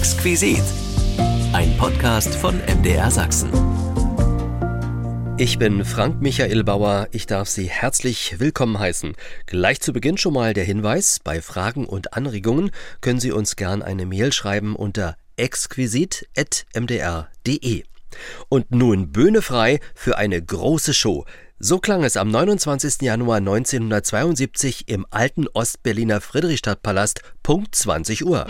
Exquisit. 0.00 0.64
Ein 1.52 1.76
Podcast 1.76 2.34
von 2.34 2.58
MDR 2.60 3.10
Sachsen. 3.10 3.50
Ich 5.36 5.58
bin 5.58 5.84
Frank 5.84 6.22
Michael 6.22 6.64
Bauer. 6.64 7.08
Ich 7.12 7.26
darf 7.26 7.50
Sie 7.50 7.68
herzlich 7.68 8.40
willkommen 8.40 8.78
heißen. 8.78 9.14
Gleich 9.44 9.82
zu 9.82 9.92
Beginn 9.92 10.16
schon 10.16 10.32
mal 10.32 10.54
der 10.54 10.64
Hinweis: 10.64 11.18
Bei 11.22 11.42
Fragen 11.42 11.84
und 11.84 12.14
Anregungen 12.14 12.70
können 13.02 13.20
Sie 13.20 13.30
uns 13.30 13.56
gern 13.56 13.82
eine 13.82 14.06
Mail 14.06 14.32
schreiben 14.32 14.74
unter 14.74 15.18
exquisit.mdr.de. 15.36 17.84
Und 18.48 18.70
nun 18.70 19.12
Bühne 19.12 19.42
frei 19.42 19.80
für 19.94 20.16
eine 20.16 20.40
große 20.40 20.94
Show. 20.94 21.26
So 21.58 21.78
klang 21.78 22.04
es 22.04 22.16
am 22.16 22.30
29. 22.30 23.02
Januar 23.02 23.36
1972 23.36 24.88
im 24.88 25.04
alten 25.10 25.46
Ostberliner 25.48 26.22
Friedrichstadtpalast, 26.22 27.20
Punkt 27.42 27.74
20 27.74 28.24
Uhr. 28.24 28.46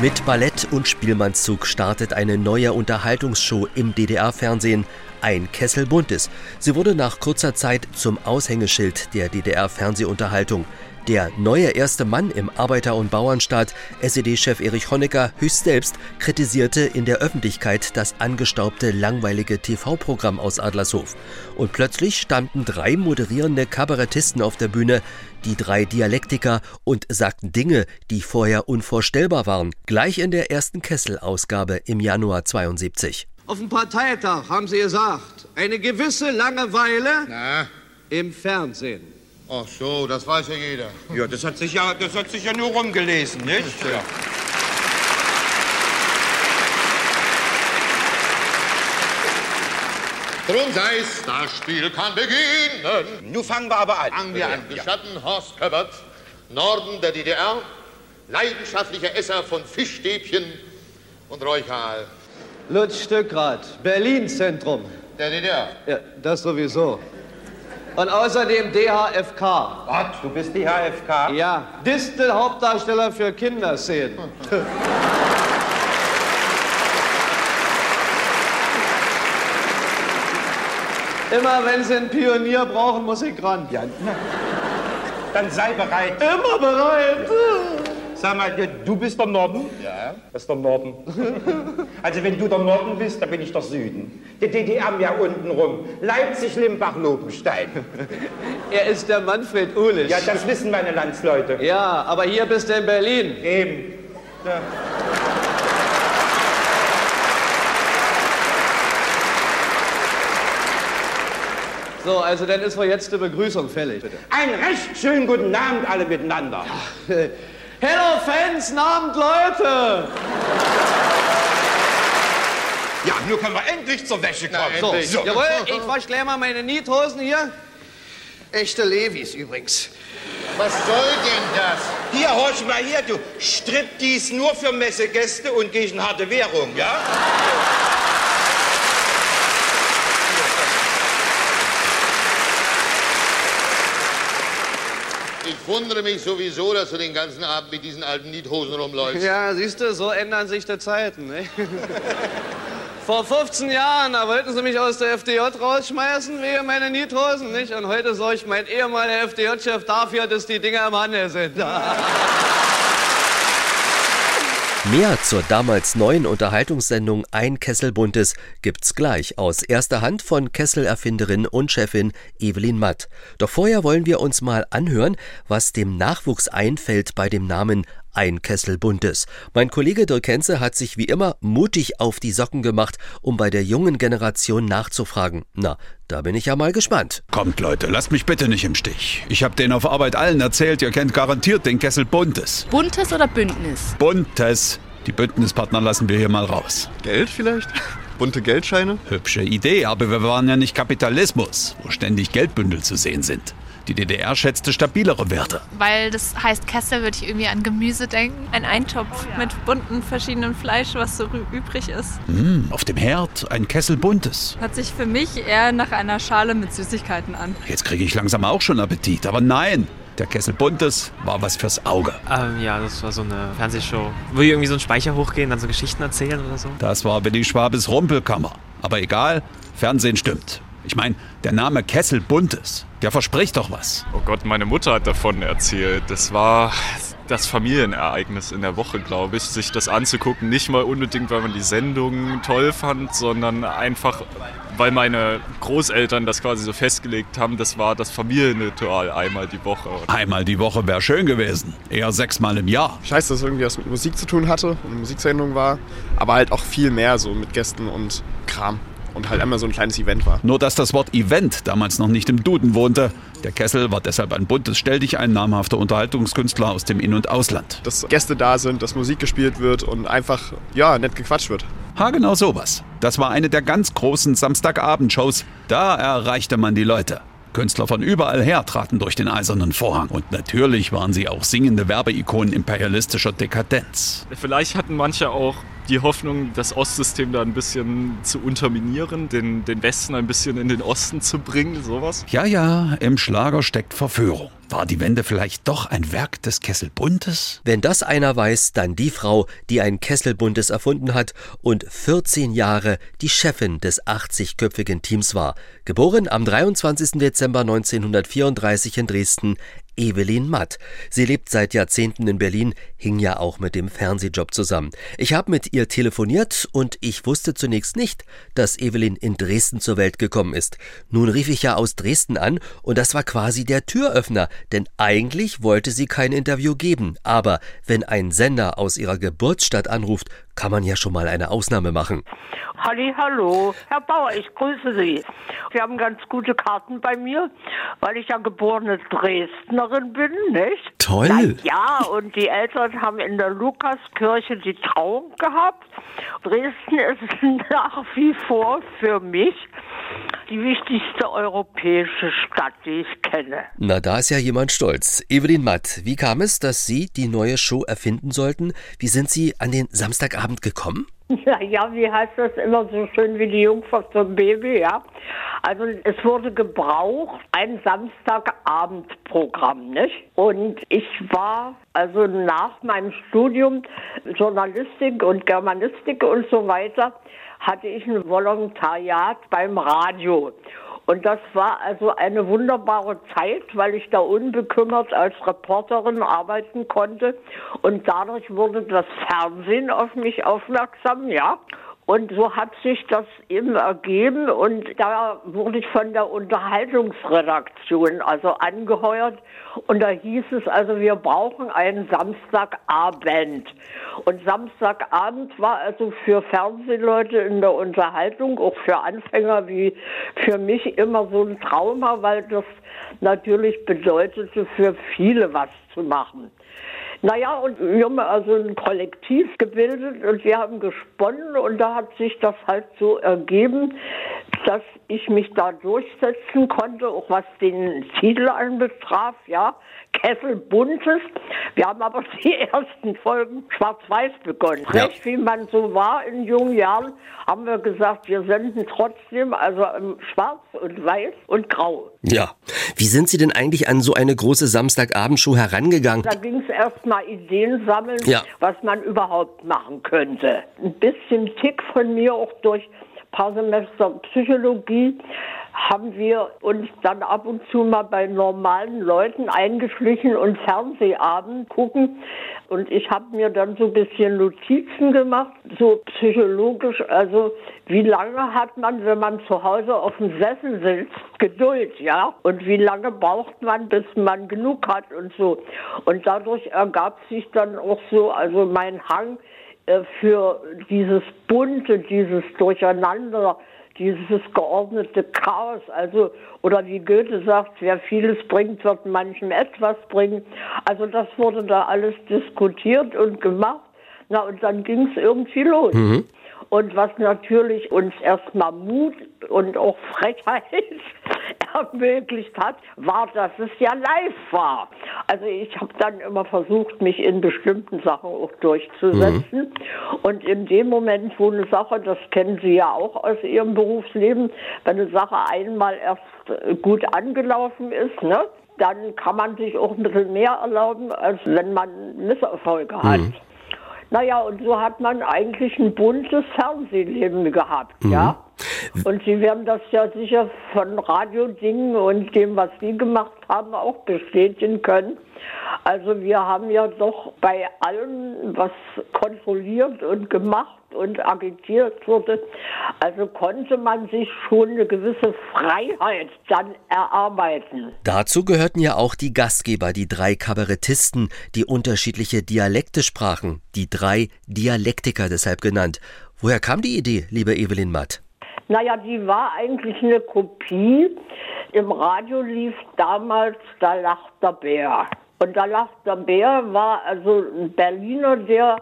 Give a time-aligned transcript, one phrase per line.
[0.00, 4.86] Mit Ballett und Spielmannszug startet eine neue Unterhaltungsshow im DDR-Fernsehen.
[5.20, 6.30] Ein Kessel Buntes.
[6.58, 10.64] Sie wurde nach kurzer Zeit zum Aushängeschild der DDR-Fernsehunterhaltung.
[11.06, 17.04] Der neue erste Mann im Arbeiter- und Bauernstaat, SED-Chef Erich Honecker, höchst selbst, kritisierte in
[17.04, 21.16] der Öffentlichkeit das angestaubte, langweilige TV-Programm aus Adlershof.
[21.56, 25.02] Und plötzlich standen drei moderierende Kabarettisten auf der Bühne,
[25.44, 31.80] die drei Dialektiker, und sagten Dinge, die vorher unvorstellbar waren, gleich in der ersten Kessel-Ausgabe
[31.84, 33.26] im Januar 72.
[33.46, 37.68] Auf dem Parteitag haben Sie gesagt, eine gewisse Langeweile Na?
[38.08, 39.00] im Fernsehen.
[39.48, 40.90] Ach so, das weiß ja jeder.
[41.12, 43.64] Ja, das hat sich ja, das hat sich ja nur rumgelesen, nicht?
[43.82, 44.04] Ja.
[50.50, 53.32] Drum sei's, das Spiel kann beginnen.
[53.32, 54.10] Nun fangen wir aber an.
[54.10, 54.68] Fangen wir an.
[54.68, 55.92] Gestatten Horst Köppert,
[56.48, 57.58] Norden der DDR,
[58.26, 60.44] leidenschaftlicher Esser von Fischstäbchen
[61.28, 62.04] und Räucheraal.
[62.68, 64.84] Lutz Stückrad, Berlin-Zentrum.
[65.16, 65.68] Der DDR.
[65.86, 66.98] Ja, das sowieso.
[67.94, 69.42] Und außerdem DHFK.
[69.86, 70.20] Was?
[70.20, 71.32] Du bist die HFK?
[71.32, 74.18] Ja, Distel Hauptdarsteller für Kinderszenen.
[81.30, 83.68] Immer wenn Sie einen Pionier brauchen, muss ich ran.
[83.70, 84.12] Ja, na.
[85.32, 86.14] Dann sei bereit.
[86.20, 87.30] Immer bereit.
[88.20, 89.70] Sag mal, ja, du bist der Norden?
[89.82, 90.14] Ja.
[90.32, 90.92] Das ist der Norden.
[92.02, 94.22] also wenn du der Norden bist, dann bin ich der Süden.
[94.40, 95.86] Die DDR ja unten rum.
[96.02, 97.68] Leipzig, Limbach, Lobenstein.
[98.70, 100.10] Er ist der Manfred Uhlich.
[100.10, 101.58] Ja, das wissen meine Landsleute.
[101.62, 103.36] Ja, aber hier bist du in Berlin.
[103.42, 103.94] Eben.
[104.44, 104.60] Ja.
[112.04, 114.02] So, also dann ist wohl jetzt die Begrüßung fällig.
[114.02, 114.16] Bitte.
[114.30, 116.64] Einen recht schönen guten Abend alle miteinander.
[117.06, 120.08] Hello Fans, Abend Leute!
[123.04, 124.62] Ja, nun können wir endlich zur Wäsche kommen.
[124.80, 125.10] Na, endlich.
[125.10, 125.24] So.
[125.24, 127.50] Jawohl, ich wasch gleich mal meine Niethosen hier.
[128.52, 129.90] Echte Levis übrigens.
[130.56, 131.80] Was soll denn das?
[132.12, 133.18] Hier, horch mal hier, du.
[133.38, 137.00] Striptease nur für Messegäste und gegen harte Währung, ja?
[145.50, 149.20] Ich wundere mich sowieso, dass du den ganzen Abend mit diesen alten Niethosen rumläufst.
[149.24, 151.26] Ja, siehst du, so ändern sich die Zeiten.
[151.26, 151.48] Ne?
[153.06, 157.74] Vor 15 Jahren, da wollten sie mich aus der FDJ rausschmeißen wegen meiner Niethosen, nicht?
[157.74, 161.56] Und heute sorgt mein ehemaliger FDJ-Chef dafür, dass die Dinger im Handel sind.
[164.86, 168.32] Mehr zur damals neuen Unterhaltungssendung Ein Kessel Buntes
[168.62, 173.10] gibt's gleich aus erster Hand von Kessel-Erfinderin und Chefin Evelyn Matt.
[173.36, 178.42] Doch vorher wollen wir uns mal anhören, was dem Nachwuchs einfällt bei dem Namen Ein
[178.42, 179.26] Kessel Buntes.
[179.54, 183.50] Mein Kollege Dirk Henze hat sich wie immer mutig auf die Socken gemacht, um bei
[183.50, 185.44] der jungen Generation nachzufragen.
[185.54, 185.78] Na,
[186.08, 187.22] da bin ich ja mal gespannt.
[187.30, 189.24] Kommt Leute, lasst mich bitte nicht im Stich.
[189.28, 192.66] Ich hab denen auf Arbeit allen erzählt, ihr kennt garantiert den Kessel Buntes.
[192.70, 193.94] Buntes oder Bündnis?
[193.98, 194.80] Buntes.
[195.06, 196.90] Die Bündnispartner lassen wir hier mal raus.
[197.02, 197.68] Geld vielleicht?
[198.18, 198.98] Bunte Geldscheine?
[199.08, 203.54] Hübsche Idee, aber wir waren ja nicht Kapitalismus, wo ständig Geldbündel zu sehen sind.
[203.88, 205.60] Die DDR schätzte stabilere Werte.
[205.78, 208.48] Weil das heißt Kessel, würde ich irgendwie an Gemüse denken.
[208.52, 212.20] Ein Eintopf mit bunten verschiedenen Fleisch, was so übrig ist.
[212.26, 214.56] Hm, auf dem Herd ein Kessel Buntes.
[214.60, 217.56] Hört sich für mich eher nach einer Schale mit Süßigkeiten an.
[217.66, 219.86] Jetzt kriege ich langsam auch schon Appetit, aber nein.
[220.18, 222.12] Der Kessel Buntes war was fürs Auge.
[222.30, 224.10] Ähm, ja, das war so eine Fernsehshow.
[224.32, 226.68] Wo irgendwie so einen Speicher hochgehen, dann so Geschichten erzählen oder so.
[226.78, 228.52] Das war Willi Schwabes Rumpelkammer.
[228.82, 229.42] Aber egal,
[229.74, 230.60] Fernsehen stimmt.
[230.90, 231.14] Ich meine,
[231.44, 234.04] der Name Kessel Buntes, der verspricht doch was.
[234.12, 236.02] Oh Gott, meine Mutter hat davon erzählt.
[236.08, 236.72] Das war
[237.28, 240.48] das Familienereignis in der Woche, glaube ich, sich das anzugucken.
[240.48, 244.24] Nicht mal unbedingt, weil man die Sendung toll fand, sondern einfach,
[244.78, 247.56] weil meine Großeltern das quasi so festgelegt haben.
[247.56, 249.90] Das war das Familienritual einmal die Woche.
[250.08, 251.72] Einmal die Woche wäre schön gewesen.
[251.88, 252.98] Eher sechsmal im Jahr.
[253.04, 255.78] Ich weiß, dass es irgendwie was mit Musik zu tun hatte und eine Musiksendung war,
[256.16, 258.80] aber halt auch viel mehr so mit Gästen und Kram.
[259.14, 260.40] Und halt einmal so ein kleines Event war.
[260.42, 263.10] Nur dass das Wort Event damals noch nicht im Duden wohnte.
[263.44, 267.80] Der Kessel war deshalb ein buntes Stelldich, ein namhafter Unterhaltungskünstler aus dem In- und Ausland.
[267.84, 271.64] Dass Gäste da sind, dass Musik gespielt wird und einfach, ja, nett gequatscht wird.
[271.98, 272.82] Ha, genau sowas.
[273.00, 275.44] Das war eine der ganz großen Samstagabendshows.
[275.68, 277.20] Da erreichte man die Leute.
[277.52, 280.08] Künstler von überall her traten durch den eisernen Vorhang.
[280.08, 284.26] Und natürlich waren sie auch singende Werbeikonen imperialistischer Dekadenz.
[284.30, 285.56] Vielleicht hatten manche auch
[285.90, 290.68] die Hoffnung, das Ostsystem da ein bisschen zu unterminieren, den, den Westen ein bisschen in
[290.68, 292.24] den Osten zu bringen, sowas.
[292.30, 294.50] Ja, ja, im Schlager steckt Verführung.
[294.68, 297.60] War die Wende vielleicht doch ein Werk des Kesselbuntes?
[297.64, 302.98] Wenn das einer weiß, dann die Frau, die ein Kesselbuntes erfunden hat und 14 Jahre
[303.20, 305.56] die Chefin des 80-köpfigen Teams war.
[305.84, 307.18] Geboren am 23.
[307.18, 309.56] Dezember 1934 in Dresden,
[310.00, 310.78] Evelyn Matt.
[311.10, 314.90] Sie lebt seit Jahrzehnten in Berlin, hing ja auch mit dem Fernsehjob zusammen.
[315.18, 318.24] Ich habe mit ihr telefoniert und ich wusste zunächst nicht,
[318.54, 320.78] dass Evelyn in Dresden zur Welt gekommen ist.
[321.10, 325.62] Nun rief ich ja aus Dresden an und das war quasi der Türöffner, denn eigentlich
[325.62, 327.16] wollte sie kein Interview geben.
[327.22, 331.90] Aber wenn ein Sender aus ihrer Geburtsstadt anruft, kann man ja schon mal eine Ausnahme
[331.90, 332.22] machen.
[332.76, 333.74] Halli, hallo.
[333.88, 335.24] Herr Bauer, ich grüße Sie.
[335.72, 337.50] Sie haben ganz gute Karten bei mir,
[338.00, 340.92] weil ich ja geborene Dresdnerin bin, nicht?
[340.98, 341.28] Toll.
[341.28, 345.86] Na ja, und die Eltern haben in der Lukaskirche die Trauung gehabt.
[346.42, 349.54] Dresden ist nach wie vor für mich
[350.50, 353.66] die wichtigste europäische Stadt, die ich kenne.
[353.78, 355.22] Na, da ist ja jemand stolz.
[355.28, 358.72] Evelyn Matt, wie kam es, dass Sie die neue Show erfinden sollten?
[358.98, 361.06] Wie sind Sie an den Samstagabend gekommen?
[361.46, 365.00] Ja, ja, wie heißt das immer so schön wie die Jungfrau zum Baby, ja?
[365.62, 370.24] Also es wurde gebraucht, ein Samstagabendprogramm, nicht?
[370.34, 373.84] Und ich war also nach meinem Studium
[374.34, 377.12] Journalistik und Germanistik und so weiter,
[377.60, 380.50] hatte ich ein Volontariat beim Radio.
[381.10, 387.36] Und das war also eine wunderbare Zeit, weil ich da unbekümmert als Reporterin arbeiten konnte.
[387.82, 391.58] Und dadurch wurde das Fernsehen auf mich aufmerksam, ja.
[392.10, 398.48] Und so hat sich das eben ergeben und da wurde ich von der Unterhaltungsredaktion also
[398.54, 399.38] angeheuert
[399.86, 403.72] und da hieß es also, wir brauchen einen Samstagabend.
[404.24, 409.96] Und Samstagabend war also für Fernsehleute in der Unterhaltung, auch für Anfänger wie
[410.44, 412.64] für mich immer so ein Trauma, weil das
[413.20, 416.50] natürlich bedeutete, für viele was zu machen.
[417.22, 422.16] Naja, und wir haben also ein Kollektiv gebildet und wir haben gesponnen und da hat
[422.16, 423.94] sich das halt so ergeben,
[424.64, 429.76] dass ich mich da durchsetzen konnte, auch was den Titel anbetraf, ja.
[430.12, 431.20] Kessel Buntes.
[431.74, 434.84] Wir haben aber die ersten Folgen schwarz-weiß begonnen.
[434.92, 435.04] Ja.
[435.04, 437.12] Recht wie man so war in jungen Jahren,
[437.46, 442.10] haben wir gesagt, wir senden trotzdem also ähm, schwarz und weiß und grau.
[442.22, 442.50] Ja.
[442.96, 446.22] Wie sind Sie denn eigentlich an so eine große Samstagabendshow herangegangen?
[446.22, 448.42] Da ging es erstmal Ideen sammeln, Ja.
[448.58, 450.64] was man überhaupt machen könnte.
[450.82, 452.88] Ein bisschen Tick von mir auch durch
[453.32, 455.18] paar Semester Psychologie
[455.72, 462.22] haben wir uns dann ab und zu mal bei normalen Leuten eingeschlichen und Fernsehabend gucken.
[462.68, 467.02] Und ich habe mir dann so ein bisschen Notizen gemacht, so psychologisch.
[467.08, 467.52] Also
[467.86, 472.34] wie lange hat man, wenn man zu Hause auf dem Sessel sitzt, Geduld, ja?
[472.42, 475.62] Und wie lange braucht man, bis man genug hat und so.
[476.04, 479.38] Und dadurch ergab sich dann auch so, also mein Hang
[480.20, 483.58] für dieses Bunte, dieses Durcheinander,
[483.98, 486.30] dieses geordnete Chaos, also,
[486.62, 490.44] oder wie Goethe sagt, wer vieles bringt, wird manchem etwas bringen.
[490.88, 493.80] Also das wurde da alles diskutiert und gemacht.
[494.28, 495.92] Na, und dann ging es irgendwie los.
[496.70, 499.14] Und was natürlich uns erstmal Mut
[499.48, 500.62] und auch Frechheit
[501.74, 504.88] ermöglicht hat, war, dass es ja live war.
[505.26, 509.74] Also ich habe dann immer versucht, mich in bestimmten Sachen auch durchzusetzen.
[510.22, 514.50] Und in dem Moment, wo eine Sache, das kennen Sie ja auch aus Ihrem Berufsleben,
[514.84, 516.22] wenn eine Sache einmal erst
[516.64, 518.44] äh, gut angelaufen ist, ne,
[518.78, 523.20] dann kann man sich auch ein bisschen mehr erlauben, als wenn man Misserfolge hat.
[524.10, 528.36] Naja, und so hat man eigentlich ein buntes Fernsehleben gehabt, ja.
[529.04, 534.04] Und Sie werden das ja sicher von Radiodingen und dem, was Sie gemacht haben, auch
[534.04, 535.16] bestätigen können.
[535.84, 538.72] Also wir haben ja doch bei allem, was
[539.12, 542.42] kontrolliert und gemacht und agitiert wurde,
[543.00, 547.92] also konnte man sich schon eine gewisse Freiheit dann erarbeiten.
[548.04, 554.28] Dazu gehörten ja auch die Gastgeber, die drei Kabarettisten, die unterschiedliche Dialekte sprachen, die drei
[554.46, 556.00] Dialektiker deshalb genannt.
[556.40, 558.22] Woher kam die Idee, liebe Evelyn Matt?
[558.68, 561.16] Naja, die war eigentlich eine Kopie.
[561.72, 565.06] Im Radio lief damals Da lacht der Bär.
[565.40, 568.76] Und Da lacht der Bär war also ein Berliner, der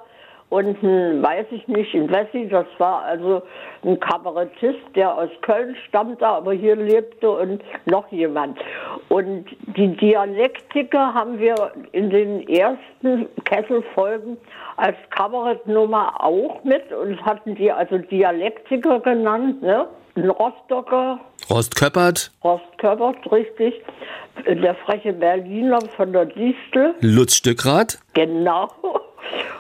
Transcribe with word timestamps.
und 0.51 0.83
ein, 0.83 1.23
weiß 1.23 1.47
ich 1.51 1.69
nicht, 1.69 1.95
ein 1.95 2.11
Wessi, 2.11 2.49
das 2.49 2.67
war 2.79 3.03
also 3.03 3.43
ein 3.85 4.01
Kabarettist, 4.01 4.81
der 4.95 5.15
aus 5.15 5.31
Köln 5.43 5.77
stammte, 5.89 6.27
aber 6.27 6.53
hier 6.53 6.77
lebte 6.77 7.31
und 7.31 7.63
noch 7.87 8.11
jemand. 8.11 8.59
Und 9.09 9.47
die 9.77 9.89
Dialektiker 9.97 11.13
haben 11.13 11.39
wir 11.39 11.73
in 11.93 12.11
den 12.11 12.49
ersten 12.49 13.29
Kesselfolgen 13.45 14.39
als 14.77 14.97
Kabarettnummer 15.11 16.25
auch 16.25 16.65
mit 16.65 16.93
und 16.93 17.23
hatten 17.25 17.55
die 17.55 17.71
also 17.71 17.99
Dialektiker 17.99 19.01
genannt, 19.01 19.63
ne? 19.63 19.87
Ein 20.15 20.31
Rostocker. 20.31 21.21
Rostköppert. 21.49 22.33
Rostköppert, 22.43 23.31
richtig. 23.31 23.75
Der 24.47 24.75
freche 24.75 25.13
Berliner 25.13 25.81
von 25.97 26.13
der 26.13 26.25
Distel. 26.25 26.95
Lutz 27.01 27.37
Stückrath. 27.37 27.99
Genau. 28.15 28.69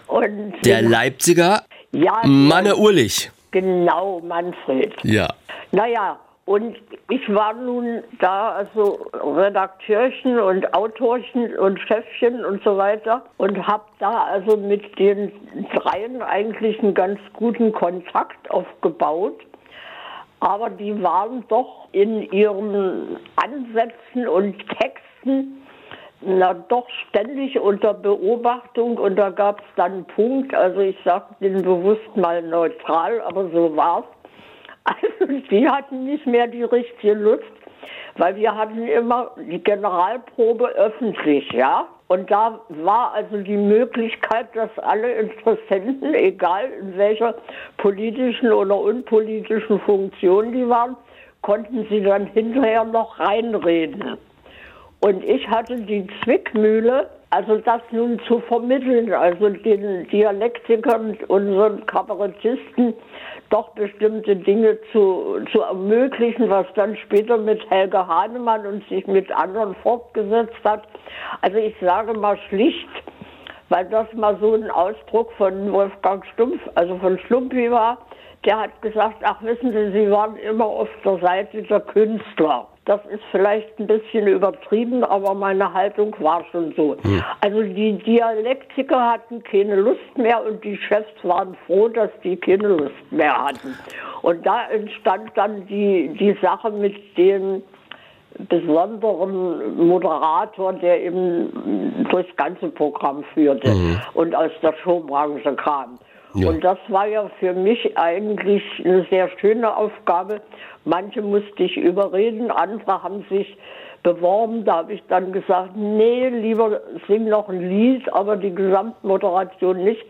Und 0.06 0.54
Der 0.64 0.82
Leipziger. 0.82 1.62
Ja, 1.92 2.20
Manne 2.24 2.76
Urlich. 2.76 3.30
Genau, 3.50 4.20
Manfred. 4.20 4.94
Ja. 5.04 5.28
Naja, 5.72 6.18
und 6.48 6.78
ich 7.10 7.34
war 7.34 7.52
nun 7.52 8.02
da, 8.20 8.52
also 8.52 9.06
Redakteurchen 9.12 10.38
und 10.38 10.72
Autorchen 10.72 11.54
und 11.58 11.78
Chefchen 11.80 12.42
und 12.42 12.64
so 12.64 12.78
weiter 12.78 13.22
und 13.36 13.66
habe 13.66 13.84
da 13.98 14.24
also 14.24 14.56
mit 14.56 14.98
den 14.98 15.30
dreien 15.74 16.22
eigentlich 16.22 16.78
einen 16.80 16.94
ganz 16.94 17.20
guten 17.34 17.70
Kontakt 17.72 18.50
aufgebaut. 18.50 19.38
Aber 20.40 20.70
die 20.70 21.02
waren 21.02 21.44
doch 21.48 21.88
in 21.92 22.22
ihren 22.32 23.18
Ansätzen 23.36 24.26
und 24.26 24.56
Texten 24.80 25.58
na 26.20 26.54
doch 26.54 26.86
ständig 27.08 27.58
unter 27.58 27.94
Beobachtung 27.94 28.98
und 28.98 29.16
da 29.16 29.30
gab 29.30 29.60
es 29.60 29.66
dann 29.76 29.92
einen 29.92 30.04
Punkt, 30.04 30.54
also 30.54 30.80
ich 30.80 30.96
sage 31.04 31.26
den 31.40 31.62
bewusst 31.62 32.16
mal 32.16 32.42
neutral, 32.42 33.20
aber 33.20 33.48
so 33.50 33.76
war's. 33.76 34.04
Also 34.84 35.40
die 35.50 35.68
hatten 35.68 36.06
nicht 36.06 36.26
mehr 36.26 36.46
die 36.46 36.62
richtige 36.62 37.12
Lust, 37.12 37.42
weil 38.16 38.36
wir 38.36 38.56
hatten 38.56 38.88
immer 38.88 39.32
die 39.36 39.62
Generalprobe 39.62 40.66
öffentlich, 40.68 41.46
ja. 41.52 41.86
Und 42.06 42.30
da 42.30 42.58
war 42.70 43.12
also 43.12 43.36
die 43.36 43.58
Möglichkeit, 43.58 44.46
dass 44.54 44.70
alle 44.78 45.12
Interessenten, 45.12 46.14
egal 46.14 46.70
in 46.80 46.96
welcher 46.96 47.34
politischen 47.76 48.50
oder 48.50 48.78
unpolitischen 48.80 49.78
Funktion 49.80 50.52
die 50.52 50.66
waren, 50.66 50.96
konnten 51.42 51.86
sie 51.90 52.02
dann 52.02 52.24
hinterher 52.28 52.84
noch 52.84 53.20
reinreden. 53.20 54.16
Und 55.00 55.24
ich 55.24 55.48
hatte 55.48 55.76
die 55.76 56.06
Zwickmühle, 56.24 57.08
also 57.30 57.58
das 57.58 57.80
nun 57.92 58.18
zu 58.26 58.40
vermitteln, 58.40 59.12
also 59.12 59.48
den 59.48 60.08
Dialektikern, 60.08 61.16
unseren 61.28 61.86
Kabarettisten, 61.86 62.94
doch 63.50 63.68
bestimmte 63.70 64.34
Dinge 64.34 64.78
zu, 64.92 65.38
zu 65.52 65.60
ermöglichen, 65.60 66.50
was 66.50 66.66
dann 66.74 66.96
später 66.96 67.38
mit 67.38 67.68
Helge 67.70 68.06
Hahnemann 68.06 68.66
und 68.66 68.88
sich 68.88 69.06
mit 69.06 69.30
anderen 69.30 69.74
fortgesetzt 69.76 70.56
hat. 70.64 70.82
Also 71.42 71.58
ich 71.58 71.74
sage 71.80 72.14
mal 72.14 72.36
schlicht, 72.48 72.88
weil 73.68 73.84
das 73.86 74.12
mal 74.14 74.36
so 74.40 74.54
ein 74.54 74.70
Ausdruck 74.70 75.32
von 75.32 75.72
Wolfgang 75.72 76.26
Stumpf, 76.32 76.60
also 76.74 76.96
von 76.98 77.18
Schlumpi 77.20 77.70
war, 77.70 77.98
der 78.44 78.60
hat 78.60 78.82
gesagt, 78.82 79.16
ach 79.22 79.42
wissen 79.42 79.72
Sie, 79.72 79.92
Sie 79.92 80.10
waren 80.10 80.36
immer 80.36 80.66
auf 80.66 80.88
der 81.04 81.18
Seite 81.18 81.62
der 81.62 81.80
Künstler. 81.80 82.66
Das 82.84 83.00
ist 83.12 83.22
vielleicht 83.30 83.78
ein 83.78 83.86
bisschen 83.86 84.26
übertrieben, 84.28 85.04
aber 85.04 85.34
meine 85.34 85.70
Haltung 85.74 86.14
war 86.20 86.42
schon 86.50 86.72
so. 86.74 86.96
Hm. 87.02 87.22
Also 87.42 87.62
die 87.62 87.98
Dialektiker 87.98 89.12
hatten 89.12 89.42
keine 89.42 89.76
Lust 89.76 90.16
mehr 90.16 90.42
und 90.46 90.64
die 90.64 90.76
Chefs 90.76 91.12
waren 91.22 91.54
froh, 91.66 91.88
dass 91.88 92.10
die 92.24 92.36
keine 92.36 92.68
Lust 92.68 92.94
mehr 93.12 93.44
hatten. 93.46 93.76
Und 94.22 94.46
da 94.46 94.68
entstand 94.70 95.32
dann 95.34 95.66
die, 95.66 96.08
die 96.18 96.34
Sache 96.40 96.70
mit 96.70 96.96
dem 97.18 97.62
besonderen 98.48 99.76
Moderator, 99.88 100.72
der 100.74 101.02
eben 101.02 102.04
durchs 102.10 102.34
ganze 102.36 102.68
Programm 102.68 103.24
führte 103.34 103.68
Mhm. 103.70 104.00
und 104.14 104.34
aus 104.34 104.50
der 104.62 104.74
Showbranche 104.82 105.54
kam. 105.56 105.98
Ja. 106.34 106.48
Und 106.48 106.62
das 106.62 106.78
war 106.88 107.06
ja 107.06 107.30
für 107.40 107.52
mich 107.54 107.96
eigentlich 107.96 108.62
eine 108.84 109.04
sehr 109.10 109.28
schöne 109.38 109.74
Aufgabe. 109.74 110.40
Manche 110.84 111.22
musste 111.22 111.62
ich 111.62 111.76
überreden, 111.76 112.50
andere 112.50 113.02
haben 113.02 113.24
sich 113.30 113.56
beworben. 114.14 114.64
Da 114.64 114.78
habe 114.78 114.94
ich 114.94 115.02
dann 115.08 115.32
gesagt, 115.32 115.76
nee, 115.76 116.28
lieber 116.28 116.80
sing 117.06 117.28
noch 117.28 117.48
ein 117.48 117.60
Lied, 117.60 118.12
aber 118.12 118.36
die 118.36 118.54
Gesamtmoderation 118.54 119.84
nicht. 119.84 120.04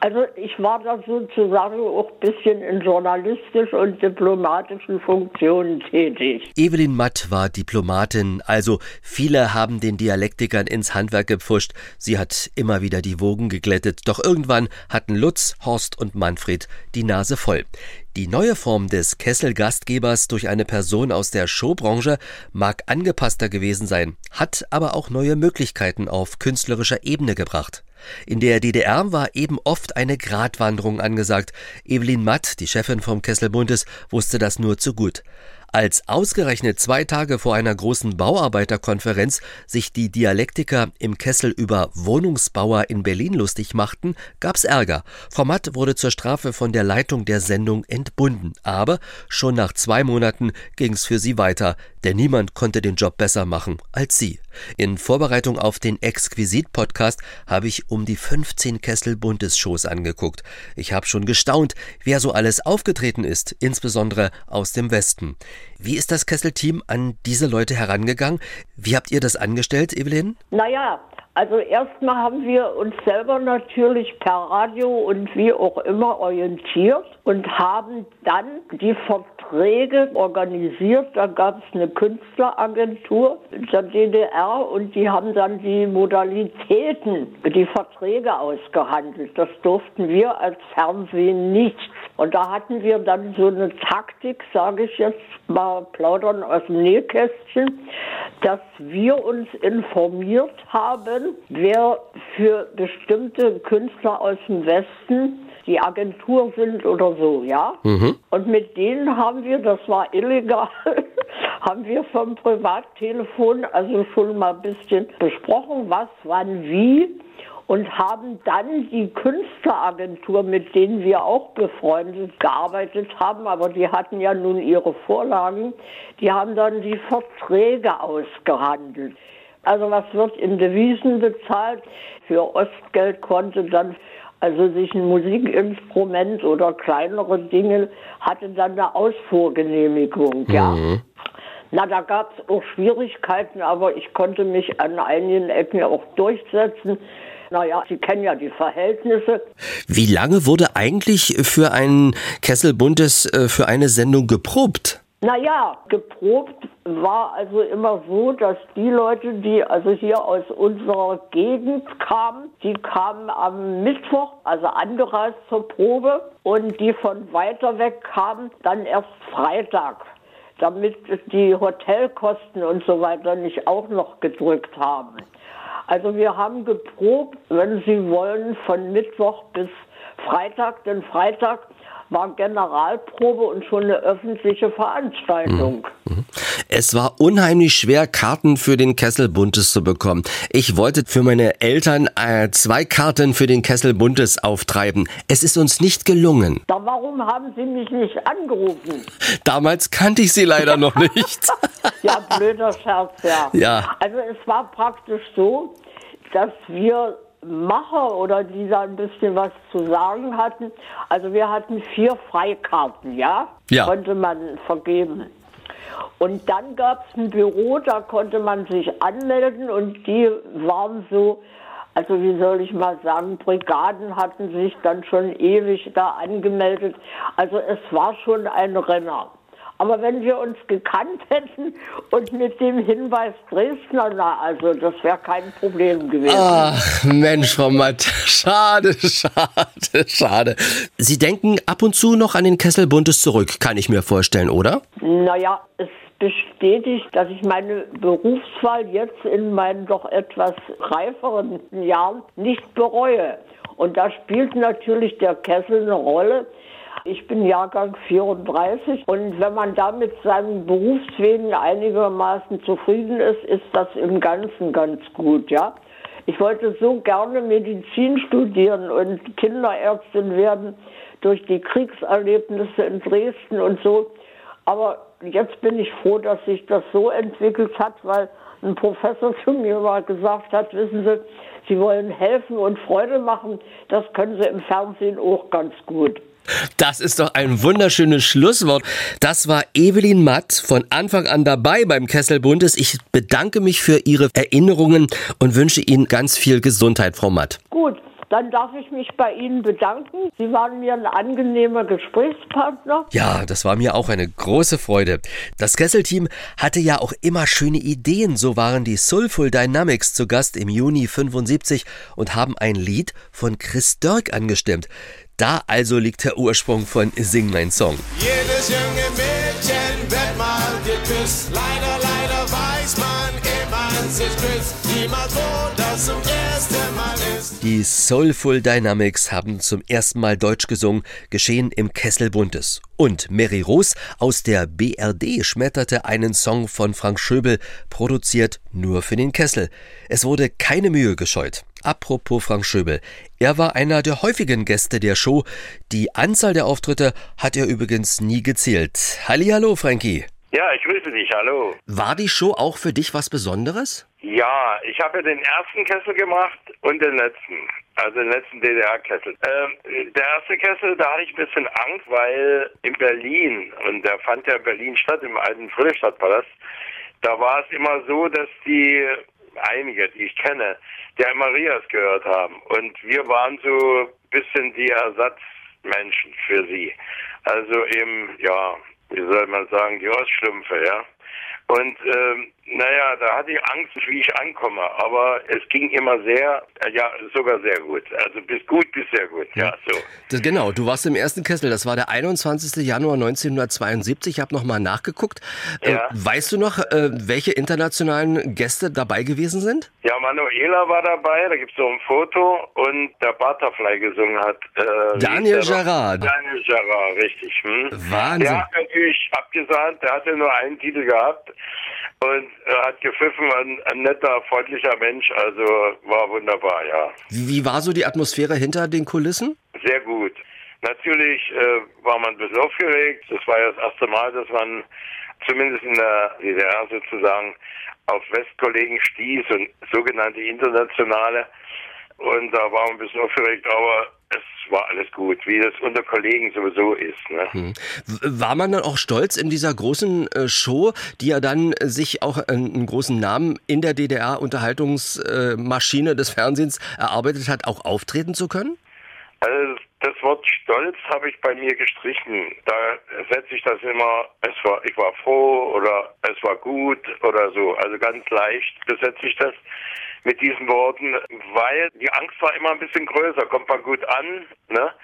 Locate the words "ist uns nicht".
195.42-196.06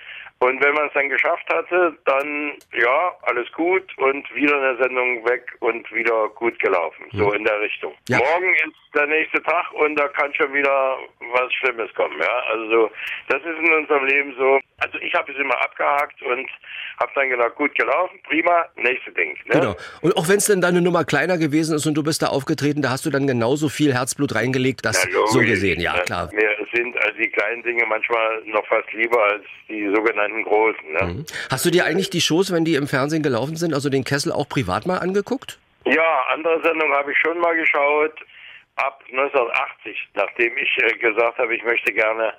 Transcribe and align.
Und 0.40 0.62
wenn 0.62 0.72
man 0.72 0.86
es 0.86 0.92
dann 0.94 1.08
geschafft 1.08 1.52
hatte, 1.52 1.96
dann 2.04 2.52
ja, 2.72 3.16
alles 3.22 3.50
gut 3.52 3.82
und 3.98 4.32
wieder 4.36 4.54
eine 4.56 4.76
Sendung 4.80 5.24
weg 5.28 5.42
und 5.58 5.90
wieder 5.92 6.28
gut 6.28 6.56
gelaufen. 6.60 7.06
So 7.12 7.32
in 7.32 7.42
der 7.42 7.60
Richtung. 7.60 7.92
Ja. 8.08 8.18
Morgen 8.18 8.54
ist 8.54 8.94
der 8.94 9.06
nächste 9.08 9.42
Tag 9.42 9.72
und 9.72 9.96
da 9.96 10.06
kann 10.08 10.32
schon 10.34 10.54
wieder 10.54 10.96
was 11.32 11.52
Schlimmes 11.54 11.92
kommen. 11.94 12.16
Ja, 12.20 12.42
also 12.52 12.70
so, 12.70 12.90
das 13.28 13.40
ist 13.42 13.58
in 13.58 13.72
unserem 13.72 14.04
Leben 14.06 14.32
so. 14.38 14.60
Also 14.78 14.96
ich 14.98 15.12
habe 15.14 15.32
es 15.32 15.38
immer 15.38 15.60
abgehakt 15.60 16.22
und 16.22 16.48
habe 17.00 17.10
dann 17.16 17.28
gedacht, 17.30 17.56
gut 17.56 17.74
gelaufen, 17.74 18.20
prima, 18.28 18.64
nächste 18.76 19.10
Ding. 19.10 19.32
Ne? 19.46 19.58
Genau. 19.60 19.76
Und 20.02 20.16
auch 20.16 20.28
wenn 20.28 20.36
es 20.36 20.46
dann 20.46 20.60
deine 20.60 20.80
Nummer 20.80 21.04
kleiner 21.04 21.36
gewesen 21.36 21.74
ist 21.74 21.84
und 21.86 21.94
du 21.94 22.04
bist 22.04 22.22
da 22.22 22.28
aufgetreten, 22.28 22.80
da 22.80 22.90
hast 22.90 23.04
du 23.04 23.10
dann 23.10 23.26
genauso 23.26 23.68
viel 23.68 23.92
Herzblut 23.92 24.36
reingelegt, 24.36 24.84
das 24.84 25.02
Ja, 25.04 25.10
logisch. 25.10 25.32
so 25.32 25.40
gesehen. 25.40 25.80
Ja, 25.80 25.94
Ne? 25.96 26.02
klar. 26.02 26.30
Mir 26.32 26.57
sind 26.72 26.96
also 27.02 27.18
die 27.18 27.28
kleinen 27.28 27.62
Dinge 27.62 27.84
manchmal 27.86 28.42
noch 28.46 28.66
fast 28.66 28.92
lieber 28.92 29.22
als 29.24 29.44
die 29.68 29.86
sogenannten 29.94 30.42
großen. 30.44 30.92
Ne? 30.92 31.04
Mhm. 31.04 31.26
Hast 31.50 31.64
du 31.64 31.70
dir 31.70 31.84
eigentlich 31.84 32.10
die 32.10 32.20
Shows, 32.20 32.52
wenn 32.52 32.64
die 32.64 32.74
im 32.74 32.86
Fernsehen 32.86 33.22
gelaufen 33.22 33.56
sind, 33.56 33.74
also 33.74 33.88
den 33.90 34.04
Kessel 34.04 34.32
auch 34.32 34.48
privat 34.48 34.86
mal 34.86 34.98
angeguckt? 34.98 35.58
Ja, 35.84 36.24
andere 36.28 36.60
Sendungen 36.62 36.94
habe 36.94 37.12
ich 37.12 37.18
schon 37.18 37.38
mal 37.40 37.56
geschaut. 37.56 38.14
Ab 38.76 39.02
1980, 39.10 40.08
nachdem 40.14 40.56
ich 40.56 40.70
äh, 40.78 40.96
gesagt 40.98 41.38
habe, 41.38 41.54
ich 41.54 41.64
möchte 41.64 41.92
gerne 41.92 42.32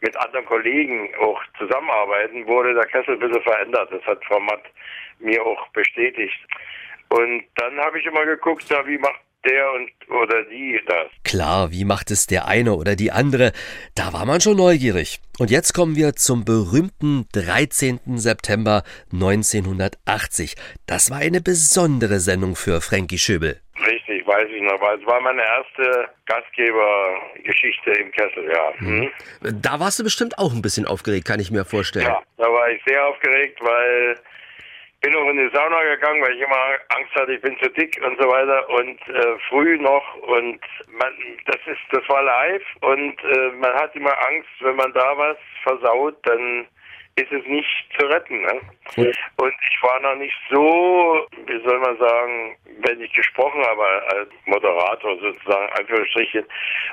mit 0.00 0.16
anderen 0.16 0.44
Kollegen 0.46 1.10
auch 1.20 1.40
zusammenarbeiten, 1.58 2.46
wurde 2.46 2.74
der 2.74 2.86
Kessel 2.86 3.14
ein 3.14 3.20
bisschen 3.20 3.42
verändert. 3.42 3.90
Das 3.92 4.02
hat 4.04 4.24
Frau 4.24 4.40
Matt 4.40 4.62
mir 5.20 5.44
auch 5.44 5.68
bestätigt. 5.68 6.38
Und 7.10 7.44
dann 7.56 7.78
habe 7.78 7.98
ich 8.00 8.06
immer 8.06 8.24
geguckt, 8.24 8.64
na, 8.70 8.86
wie 8.86 8.98
macht 8.98 9.20
der 9.44 9.72
und 9.72 9.90
oder 10.10 10.42
die 10.44 10.80
das. 10.86 11.06
Klar, 11.24 11.70
wie 11.70 11.84
macht 11.84 12.10
es 12.10 12.26
der 12.26 12.46
eine 12.46 12.74
oder 12.74 12.96
die 12.96 13.10
andere? 13.12 13.52
Da 13.94 14.12
war 14.12 14.26
man 14.26 14.40
schon 14.40 14.56
neugierig. 14.56 15.20
Und 15.38 15.50
jetzt 15.50 15.72
kommen 15.72 15.96
wir 15.96 16.14
zum 16.14 16.44
berühmten 16.44 17.26
13. 17.32 18.00
September 18.16 18.82
1980. 19.12 20.54
Das 20.86 21.10
war 21.10 21.18
eine 21.18 21.40
besondere 21.40 22.20
Sendung 22.20 22.56
für 22.56 22.80
Frankie 22.80 23.18
Schöbel. 23.18 23.60
Richtig, 23.84 24.26
weiß 24.26 24.46
ich 24.54 24.62
noch. 24.62 24.80
weil 24.80 24.98
Es 24.98 25.06
war 25.06 25.20
meine 25.20 25.42
erste 25.42 26.08
Gastgebergeschichte 26.26 27.90
im 27.92 28.12
Kessel, 28.12 28.48
ja. 28.52 28.72
Hm? 28.78 29.10
Da 29.60 29.80
warst 29.80 29.98
du 29.98 30.04
bestimmt 30.04 30.38
auch 30.38 30.52
ein 30.52 30.62
bisschen 30.62 30.86
aufgeregt, 30.86 31.26
kann 31.26 31.40
ich 31.40 31.50
mir 31.50 31.64
vorstellen. 31.64 32.06
Ja, 32.06 32.22
da 32.36 32.44
war 32.44 32.70
ich 32.70 32.80
sehr 32.86 33.04
aufgeregt, 33.06 33.58
weil 33.60 34.16
bin 35.04 35.14
auch 35.16 35.28
in 35.28 35.36
die 35.36 35.54
Sauna 35.54 35.82
gegangen, 35.82 36.22
weil 36.22 36.34
ich 36.34 36.40
immer 36.40 36.56
Angst 36.96 37.14
hatte, 37.14 37.34
ich 37.34 37.42
bin 37.42 37.58
zu 37.58 37.68
dick 37.70 38.00
und 38.02 38.18
so 38.18 38.26
weiter 38.26 38.68
und 38.70 38.98
äh, 39.08 39.38
früh 39.50 39.76
noch 39.76 40.16
und 40.22 40.60
man, 40.88 41.12
das 41.44 41.60
ist, 41.66 41.82
das 41.92 42.08
war 42.08 42.22
live 42.22 42.62
und 42.80 43.22
äh, 43.22 43.50
man 43.60 43.74
hat 43.74 43.94
immer 43.94 44.16
Angst, 44.28 44.48
wenn 44.60 44.76
man 44.76 44.92
da 44.94 45.16
was 45.18 45.36
versaut, 45.62 46.16
dann 46.22 46.66
ist 47.16 47.30
es 47.30 47.44
nicht 47.46 47.68
zu 47.98 48.06
retten. 48.06 48.40
Ne? 48.40 48.60
Und 49.36 49.54
ich 49.70 49.82
war 49.82 50.00
noch 50.00 50.16
nicht 50.16 50.34
so, 50.50 51.26
wie 51.46 51.62
soll 51.68 51.78
man 51.80 51.98
sagen, 51.98 52.33
gesprochen 53.54 53.64
habe 53.64 54.16
als 54.16 54.28
Moderator 54.46 55.18
sozusagen, 55.18 55.72
Anführungsstrichen, 55.78 56.44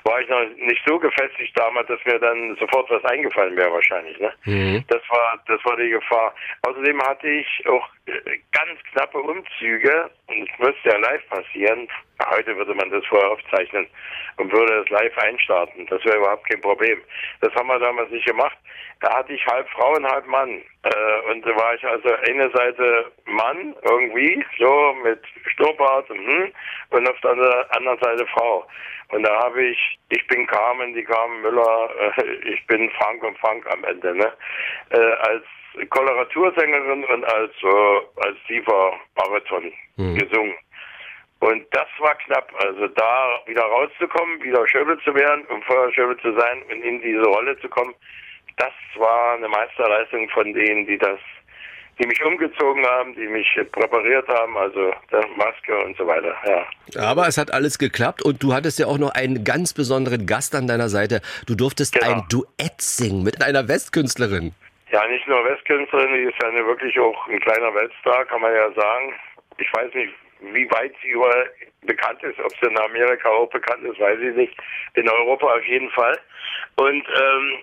war 0.04 0.21
ich 0.21 0.30
noch 0.30 0.41
nicht 0.58 0.82
so 0.86 1.00
gefestigt 1.00 1.58
damals, 1.58 1.88
dass 1.88 2.00
mir 2.06 2.19
dann 2.19 2.56
sofort 2.60 2.89
was 2.89 3.04
eingefallen 3.06 3.56
wäre 3.56 3.71
wahrscheinlich. 3.71 4.19
Ne? 4.19 4.32
Mhm. 4.45 4.84
Das 4.88 5.02
war, 5.10 5.39
das 5.47 5.63
war 5.65 5.78
die 5.78 5.89
Gefahr. 5.89 6.34
Außerdem 6.63 7.02
hatte 7.04 7.28
ich 7.28 7.67
auch 7.67 7.88
äh, 8.06 8.39
ganz 8.52 8.80
knappe 8.93 9.19
Umzüge 9.19 10.10
es 10.32 10.60
müsste 10.60 10.89
ja 10.89 10.98
live 10.98 11.28
passieren. 11.30 11.88
Heute 12.30 12.56
würde 12.56 12.74
man 12.74 12.89
das 12.89 13.06
vorher 13.06 13.32
aufzeichnen 13.32 13.88
und 14.38 14.52
würde 14.52 14.84
es 14.84 14.89
live 14.89 15.17
einstarten. 15.17 15.86
Das 15.88 16.04
wäre 16.06 16.17
überhaupt 16.17 16.48
kein 16.50 16.62
Problem. 16.62 17.02
Das 17.41 17.54
haben 17.56 17.67
wir 17.67 17.80
damals 17.80 18.10
nicht 18.12 18.26
gemacht. 18.26 18.58
Da 19.02 19.17
hatte 19.17 19.34
ich 19.34 19.46
halb 19.48 19.67
Frau 19.70 19.96
und 19.96 20.06
halb 20.06 20.28
Mann. 20.28 20.62
Äh, 20.84 21.32
und 21.32 21.46
da 21.46 21.56
war 21.56 21.74
ich 21.74 21.84
also 21.84 22.10
eine 22.28 22.50
Seite 22.52 23.12
Mann 23.26 23.76
irgendwie, 23.84 24.46
so 24.60 24.96
mit 25.04 25.22
Schnurrbart 25.56 26.10
und, 26.10 26.20
hm, 26.20 26.52
und 26.91 27.10
auf 27.10 27.20
der 27.22 27.32
anderen 27.76 28.00
Seite 28.00 28.26
Frau. 28.28 28.67
Und 29.12 29.24
da 29.24 29.43
habe 29.43 29.63
ich, 29.63 30.00
ich 30.10 30.26
bin 30.28 30.47
Carmen, 30.47 30.93
die 30.93 31.04
Carmen 31.04 31.41
Müller, 31.41 31.89
äh, 32.17 32.34
ich 32.50 32.65
bin 32.67 32.89
Frank 32.91 33.24
und 33.24 33.38
Frank 33.39 33.65
am 33.71 33.84
Ende, 33.84 34.15
ne? 34.15 34.32
Äh, 34.89 34.97
als 34.97 35.43
Koloratursängerin 35.89 37.04
und 37.06 37.24
als, 37.26 37.52
äh, 37.63 38.26
als 38.26 38.38
tiefer 38.47 38.93
Bariton 39.15 39.71
gesungen. 39.97 40.56
Und 41.39 41.65
das 41.71 41.88
war 42.00 42.15
knapp. 42.15 42.52
Also 42.63 42.88
da 42.88 43.41
wieder 43.45 43.63
rauszukommen, 43.63 44.41
wieder 44.43 44.67
Schöbel 44.67 44.97
zu 45.00 45.13
werden 45.15 45.43
und 45.45 45.63
vorher 45.65 45.91
Schöbel 45.91 46.17
zu 46.17 46.34
sein 46.38 46.62
und 46.63 46.84
in 46.84 47.02
diese 47.02 47.24
Rolle 47.24 47.60
zu 47.60 47.67
kommen, 47.69 47.95
das 48.58 48.74
war 48.95 49.34
eine 49.34 49.47
Meisterleistung 49.47 50.30
von 50.30 50.54
denen, 50.54 50.86
die 50.86 51.00
das, 51.00 51.19
die 51.99 52.08
mich 52.08 52.23
umgezogen 52.23 52.86
haben, 52.86 53.13
die 53.15 53.27
mich 53.27 53.47
präpariert 53.71 54.27
haben, 54.27 54.58
also 54.58 54.93
der 55.12 55.27
Maske 55.36 55.77
und 55.86 55.95
so 55.97 56.08
weiter. 56.08 56.36
Ja. 56.45 57.01
Aber 57.10 57.27
es 57.27 57.38
hat 57.38 57.54
alles 57.54 57.77
geklappt 57.77 58.23
und 58.23 58.41
du 58.41 58.54
hattest 58.54 58.80
ja 58.80 58.88
auch 58.88 58.97
noch 58.97 59.12
einen 59.13 59.43
ganz 59.43 59.73
besonderen 59.73 60.25
Gast 60.25 60.56
an 60.56 60.67
deiner 60.67 60.89
Seite. 60.89 61.21
Du 61.47 61.56
durftest 61.56 61.93
Genau. 61.93 62.12
ein 62.13 62.23
Duett 62.30 62.82
singen 62.82 63.23
mit 63.23 63.43
einer 63.43 63.67
Westkünstlerin. 63.67 64.54
Ja, 64.91 65.08
nicht 65.08 65.27
nur 65.27 65.43
Westkünstlerin, 65.45 66.13
die 66.13 66.23
ist 66.23 66.41
ja 66.41 66.49
eine 66.49 66.65
wirklich 66.65 66.97
auch 66.99 67.27
ein 67.27 67.39
kleiner 67.39 67.73
Weltstar, 67.73 68.25
kann 68.25 68.41
man 68.41 68.54
ja 68.54 68.71
sagen. 68.73 69.13
Ich 69.58 69.71
weiß 69.73 69.93
nicht, 69.93 70.13
wie 70.54 70.69
weit 70.71 70.93
sie 71.01 71.10
überall 71.10 71.49
bekannt 71.84 72.21
ist, 72.23 72.39
ob 72.39 72.51
sie 72.60 72.67
in 72.67 72.77
Amerika 72.80 73.30
auch 73.30 73.49
bekannt 73.49 73.84
ist, 73.84 73.99
weiß 73.99 74.19
ich 74.19 74.36
nicht. 74.36 74.54
In 74.95 75.08
Europa 75.10 75.45
auf 75.47 75.63
jeden 75.65 75.89
Fall. 75.91 76.17
Und 76.75 77.04
ähm, 77.08 77.54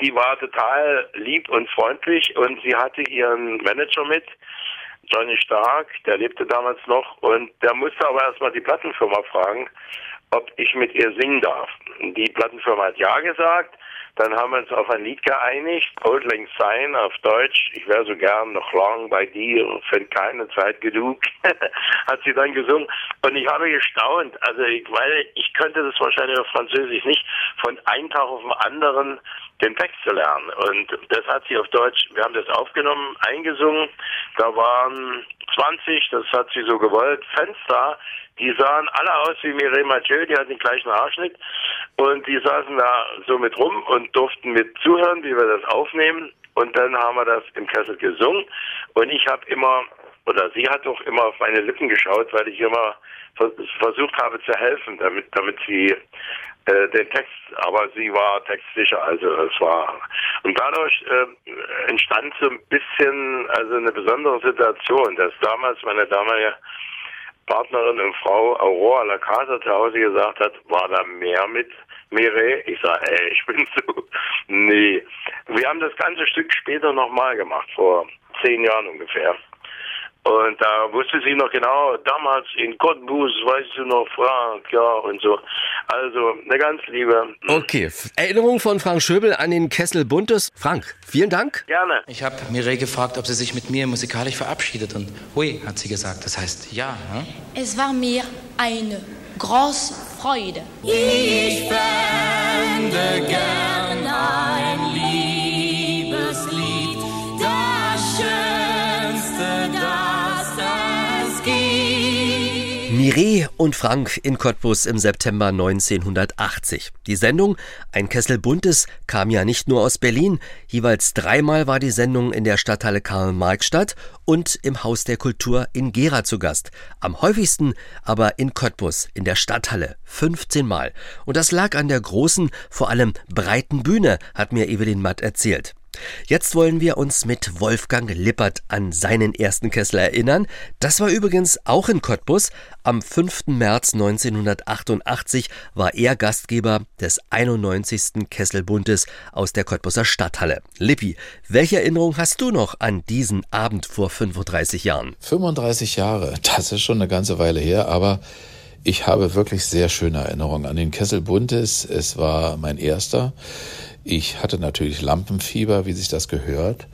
die 0.00 0.14
war 0.14 0.38
total 0.38 1.08
lieb 1.14 1.48
und 1.48 1.68
freundlich 1.70 2.36
und 2.36 2.60
sie 2.62 2.74
hatte 2.74 3.02
ihren 3.02 3.58
Manager 3.58 4.04
mit, 4.04 4.24
Johnny 5.10 5.36
Stark, 5.38 5.88
der 6.06 6.18
lebte 6.18 6.44
damals 6.46 6.78
noch 6.86 7.16
und 7.22 7.50
der 7.62 7.74
musste 7.74 8.06
aber 8.06 8.22
erstmal 8.24 8.52
die 8.52 8.60
Plattenfirma 8.60 9.22
fragen, 9.30 9.68
ob 10.30 10.50
ich 10.56 10.74
mit 10.74 10.94
ihr 10.94 11.12
singen 11.18 11.40
darf. 11.40 11.70
Die 12.00 12.30
Plattenfirma 12.34 12.86
hat 12.86 12.98
ja 12.98 13.18
gesagt. 13.20 13.74
Dann 14.18 14.34
haben 14.34 14.50
wir 14.50 14.58
uns 14.58 14.72
auf 14.72 14.90
ein 14.90 15.04
Lied 15.04 15.22
geeinigt, 15.22 15.88
Old 16.02 16.24
Lang 16.24 16.48
Syne 16.58 16.98
auf 17.00 17.16
Deutsch. 17.22 17.70
Ich 17.74 17.86
wäre 17.86 18.04
so 18.04 18.16
gern 18.16 18.52
noch 18.52 18.72
lang 18.72 19.08
bei 19.08 19.26
dir, 19.26 19.80
find 19.90 20.10
keine 20.10 20.48
Zeit 20.48 20.80
genug, 20.80 21.20
hat 21.44 22.20
sie 22.24 22.32
dann 22.32 22.52
gesungen. 22.52 22.88
Und 23.22 23.36
ich 23.36 23.46
habe 23.46 23.70
gestaunt, 23.70 24.36
also 24.42 24.62
ich, 24.62 24.84
weil 24.90 25.24
ich 25.36 25.52
könnte 25.54 25.84
das 25.84 26.00
wahrscheinlich 26.00 26.36
auf 26.36 26.48
Französisch 26.48 27.04
nicht, 27.04 27.24
von 27.64 27.78
einem 27.84 28.10
Tag 28.10 28.22
auf 28.22 28.42
den 28.42 28.52
anderen 28.52 29.20
den 29.62 29.74
Text 29.76 29.96
zu 30.04 30.14
lernen. 30.14 30.50
Und 30.68 30.98
das 31.08 31.26
hat 31.26 31.44
sie 31.48 31.56
auf 31.56 31.68
Deutsch, 31.68 32.08
wir 32.14 32.22
haben 32.22 32.34
das 32.34 32.48
aufgenommen, 32.50 33.16
eingesungen. 33.26 33.88
Da 34.36 34.54
waren 34.54 35.24
20, 35.54 36.08
das 36.10 36.24
hat 36.32 36.48
sie 36.54 36.62
so 36.62 36.78
gewollt, 36.78 37.24
Fenster, 37.34 37.98
die 38.38 38.54
sahen 38.56 38.88
alle 38.92 39.14
aus 39.22 39.36
wie 39.42 39.52
Mireille 39.52 39.84
Mathieu, 39.84 40.24
die 40.26 40.34
hatten 40.34 40.50
den 40.50 40.58
gleichen 40.58 40.90
Haarschnitt 40.92 41.36
und 41.96 42.26
die 42.26 42.38
saßen 42.38 42.76
da 42.76 43.06
so 43.26 43.38
mit 43.38 43.56
rum 43.58 43.82
und 43.84 44.14
durften 44.14 44.52
mit 44.52 44.76
zuhören, 44.82 45.22
wie 45.24 45.34
wir 45.36 45.58
das 45.58 45.64
aufnehmen 45.72 46.32
und 46.54 46.76
dann 46.78 46.96
haben 46.96 47.16
wir 47.16 47.24
das 47.24 47.42
im 47.54 47.66
Kessel 47.66 47.96
gesungen 47.96 48.44
und 48.94 49.10
ich 49.10 49.26
habe 49.26 49.44
immer, 49.46 49.82
oder 50.26 50.50
sie 50.54 50.68
hat 50.68 50.86
auch 50.86 51.00
immer 51.00 51.24
auf 51.24 51.38
meine 51.40 51.60
Lippen 51.60 51.88
geschaut, 51.88 52.32
weil 52.32 52.46
ich 52.46 52.60
immer 52.60 52.94
vers- 53.36 53.52
versucht 53.80 54.14
habe 54.22 54.40
zu 54.44 54.52
helfen, 54.52 54.98
damit, 54.98 55.26
damit 55.36 55.58
sie 55.66 55.96
äh, 56.68 56.88
den 56.88 57.08
Text, 57.10 57.32
aber 57.56 57.88
sie 57.94 58.12
war 58.12 58.44
textsicher, 58.44 59.02
also 59.02 59.26
es 59.42 59.60
war 59.60 60.00
und 60.42 60.58
dadurch 60.58 61.04
äh, 61.08 61.90
entstand 61.90 62.32
so 62.40 62.50
ein 62.50 62.60
bisschen 62.68 63.48
also 63.50 63.76
eine 63.76 63.92
besondere 63.92 64.40
Situation, 64.40 65.16
dass 65.16 65.32
damals 65.40 65.82
meine 65.82 66.06
damalige 66.06 66.54
Partnerin 67.46 68.00
und 68.00 68.14
Frau 68.16 68.56
Aurora 68.60 69.04
Lacasa 69.04 69.60
zu 69.60 69.70
Hause 69.70 69.98
gesagt 69.98 70.38
hat, 70.40 70.52
war 70.68 70.88
da 70.88 71.02
mehr 71.04 71.46
mit 71.48 71.70
Mireille? 72.10 72.62
Ich 72.66 72.78
sage, 72.82 73.10
ey, 73.10 73.28
ich 73.32 73.46
bin 73.46 73.66
so, 73.76 74.04
nee. 74.48 75.02
Wir 75.46 75.68
haben 75.68 75.80
das 75.80 75.96
ganze 75.96 76.26
Stück 76.26 76.52
später 76.52 76.92
nochmal 76.92 77.36
gemacht, 77.36 77.68
vor 77.74 78.06
zehn 78.42 78.64
Jahren 78.64 78.88
ungefähr. 78.88 79.34
Und 80.28 80.60
da 80.60 80.92
wusste 80.92 81.22
sie 81.24 81.34
noch 81.34 81.50
genau, 81.50 81.96
damals 82.04 82.46
in 82.56 82.76
Cottbus, 82.76 83.32
weißt 83.46 83.78
du 83.78 83.84
noch, 83.84 84.06
Frank, 84.14 84.62
ja, 84.70 84.92
und 85.08 85.22
so. 85.22 85.38
Also, 85.86 86.34
eine 86.44 86.58
ganz 86.58 86.82
liebe. 86.88 87.34
Okay, 87.48 87.90
Erinnerung 88.14 88.60
von 88.60 88.78
Frank 88.78 89.00
Schöbel 89.00 89.32
an 89.32 89.50
den 89.50 89.70
Kessel 89.70 90.04
Buntes. 90.04 90.50
Frank, 90.54 90.84
vielen 91.06 91.30
Dank. 91.30 91.64
Gerne. 91.66 92.02
Ich 92.08 92.22
habe 92.22 92.36
Mireille 92.50 92.76
gefragt, 92.76 93.16
ob 93.16 93.26
sie 93.26 93.32
sich 93.32 93.54
mit 93.54 93.70
mir 93.70 93.86
musikalisch 93.86 94.36
verabschiedet 94.36 94.94
und 94.94 95.08
hui, 95.34 95.62
hat 95.66 95.78
sie 95.78 95.88
gesagt. 95.88 96.26
Das 96.26 96.36
heißt 96.36 96.72
ja. 96.72 96.98
Hm? 97.12 97.26
Es 97.54 97.78
war 97.78 97.94
mir 97.94 98.22
eine 98.58 99.00
große 99.38 99.94
Freude. 100.20 100.60
Ich 100.82 101.70
fände 101.70 103.26
gern 103.26 104.06
Mireille 113.08 113.48
und 113.56 113.74
Frank 113.74 114.20
in 114.22 114.36
Cottbus 114.36 114.84
im 114.84 114.98
September 114.98 115.46
1980. 115.46 116.90
Die 117.06 117.16
Sendung 117.16 117.56
Ein 117.90 118.10
Kessel 118.10 118.36
Buntes 118.38 118.86
kam 119.06 119.30
ja 119.30 119.46
nicht 119.46 119.66
nur 119.66 119.80
aus 119.80 119.96
Berlin. 119.96 120.40
Jeweils 120.66 121.14
dreimal 121.14 121.66
war 121.66 121.78
die 121.78 121.90
Sendung 121.90 122.34
in 122.34 122.44
der 122.44 122.58
Stadthalle 122.58 123.00
Karl-Marx-Stadt 123.00 123.96
und 124.26 124.58
im 124.60 124.84
Haus 124.84 125.04
der 125.04 125.16
Kultur 125.16 125.68
in 125.72 125.92
Gera 125.92 126.22
zu 126.22 126.38
Gast. 126.38 126.70
Am 127.00 127.22
häufigsten 127.22 127.72
aber 128.02 128.38
in 128.38 128.52
Cottbus, 128.52 129.08
in 129.14 129.24
der 129.24 129.36
Stadthalle. 129.36 129.96
15 130.04 130.66
Mal. 130.66 130.92
Und 131.24 131.38
das 131.38 131.50
lag 131.50 131.76
an 131.76 131.88
der 131.88 132.02
großen, 132.02 132.50
vor 132.68 132.90
allem 132.90 133.14
breiten 133.32 133.82
Bühne, 133.82 134.18
hat 134.34 134.52
mir 134.52 134.68
Evelyn 134.68 135.00
Matt 135.00 135.22
erzählt. 135.22 135.74
Jetzt 136.26 136.54
wollen 136.54 136.80
wir 136.80 136.96
uns 136.96 137.24
mit 137.24 137.60
Wolfgang 137.60 138.10
Lippert 138.14 138.62
an 138.68 138.92
seinen 138.92 139.34
ersten 139.34 139.70
Kessel 139.70 139.98
erinnern. 139.98 140.46
Das 140.80 141.00
war 141.00 141.08
übrigens 141.08 141.58
auch 141.64 141.88
in 141.88 142.02
Cottbus. 142.02 142.50
Am 142.82 143.02
5. 143.02 143.48
März 143.48 143.94
1988 143.94 145.48
war 145.74 145.94
er 145.94 146.16
Gastgeber 146.16 146.82
des 147.00 147.20
91. 147.30 148.28
Kesselbundes 148.30 149.06
aus 149.32 149.52
der 149.52 149.64
Cottbuser 149.64 150.04
Stadthalle. 150.04 150.62
Lippi, 150.78 151.16
welche 151.48 151.80
Erinnerung 151.80 152.16
hast 152.16 152.40
du 152.40 152.50
noch 152.50 152.76
an 152.78 153.04
diesen 153.08 153.44
Abend 153.50 153.86
vor 153.86 154.10
35 154.10 154.84
Jahren? 154.84 155.16
35 155.20 155.96
Jahre, 155.96 156.34
das 156.56 156.72
ist 156.72 156.82
schon 156.82 156.98
eine 156.98 157.08
ganze 157.08 157.38
Weile 157.38 157.60
her, 157.60 157.88
aber 157.88 158.20
ich 158.84 159.06
habe 159.06 159.34
wirklich 159.34 159.64
sehr 159.64 159.88
schöne 159.88 160.18
Erinnerungen 160.18 160.66
an 160.66 160.76
den 160.76 160.90
Kessel 160.90 161.20
Buntes. 161.20 161.84
Es 161.84 162.16
war 162.16 162.56
mein 162.56 162.78
erster. 162.78 163.32
Ich 164.10 164.42
hatte 164.42 164.58
natürlich 164.58 165.02
Lampenfieber, 165.02 165.84
wie 165.84 165.92
sich 165.92 166.08
das 166.08 166.28
gehört. 166.28 166.86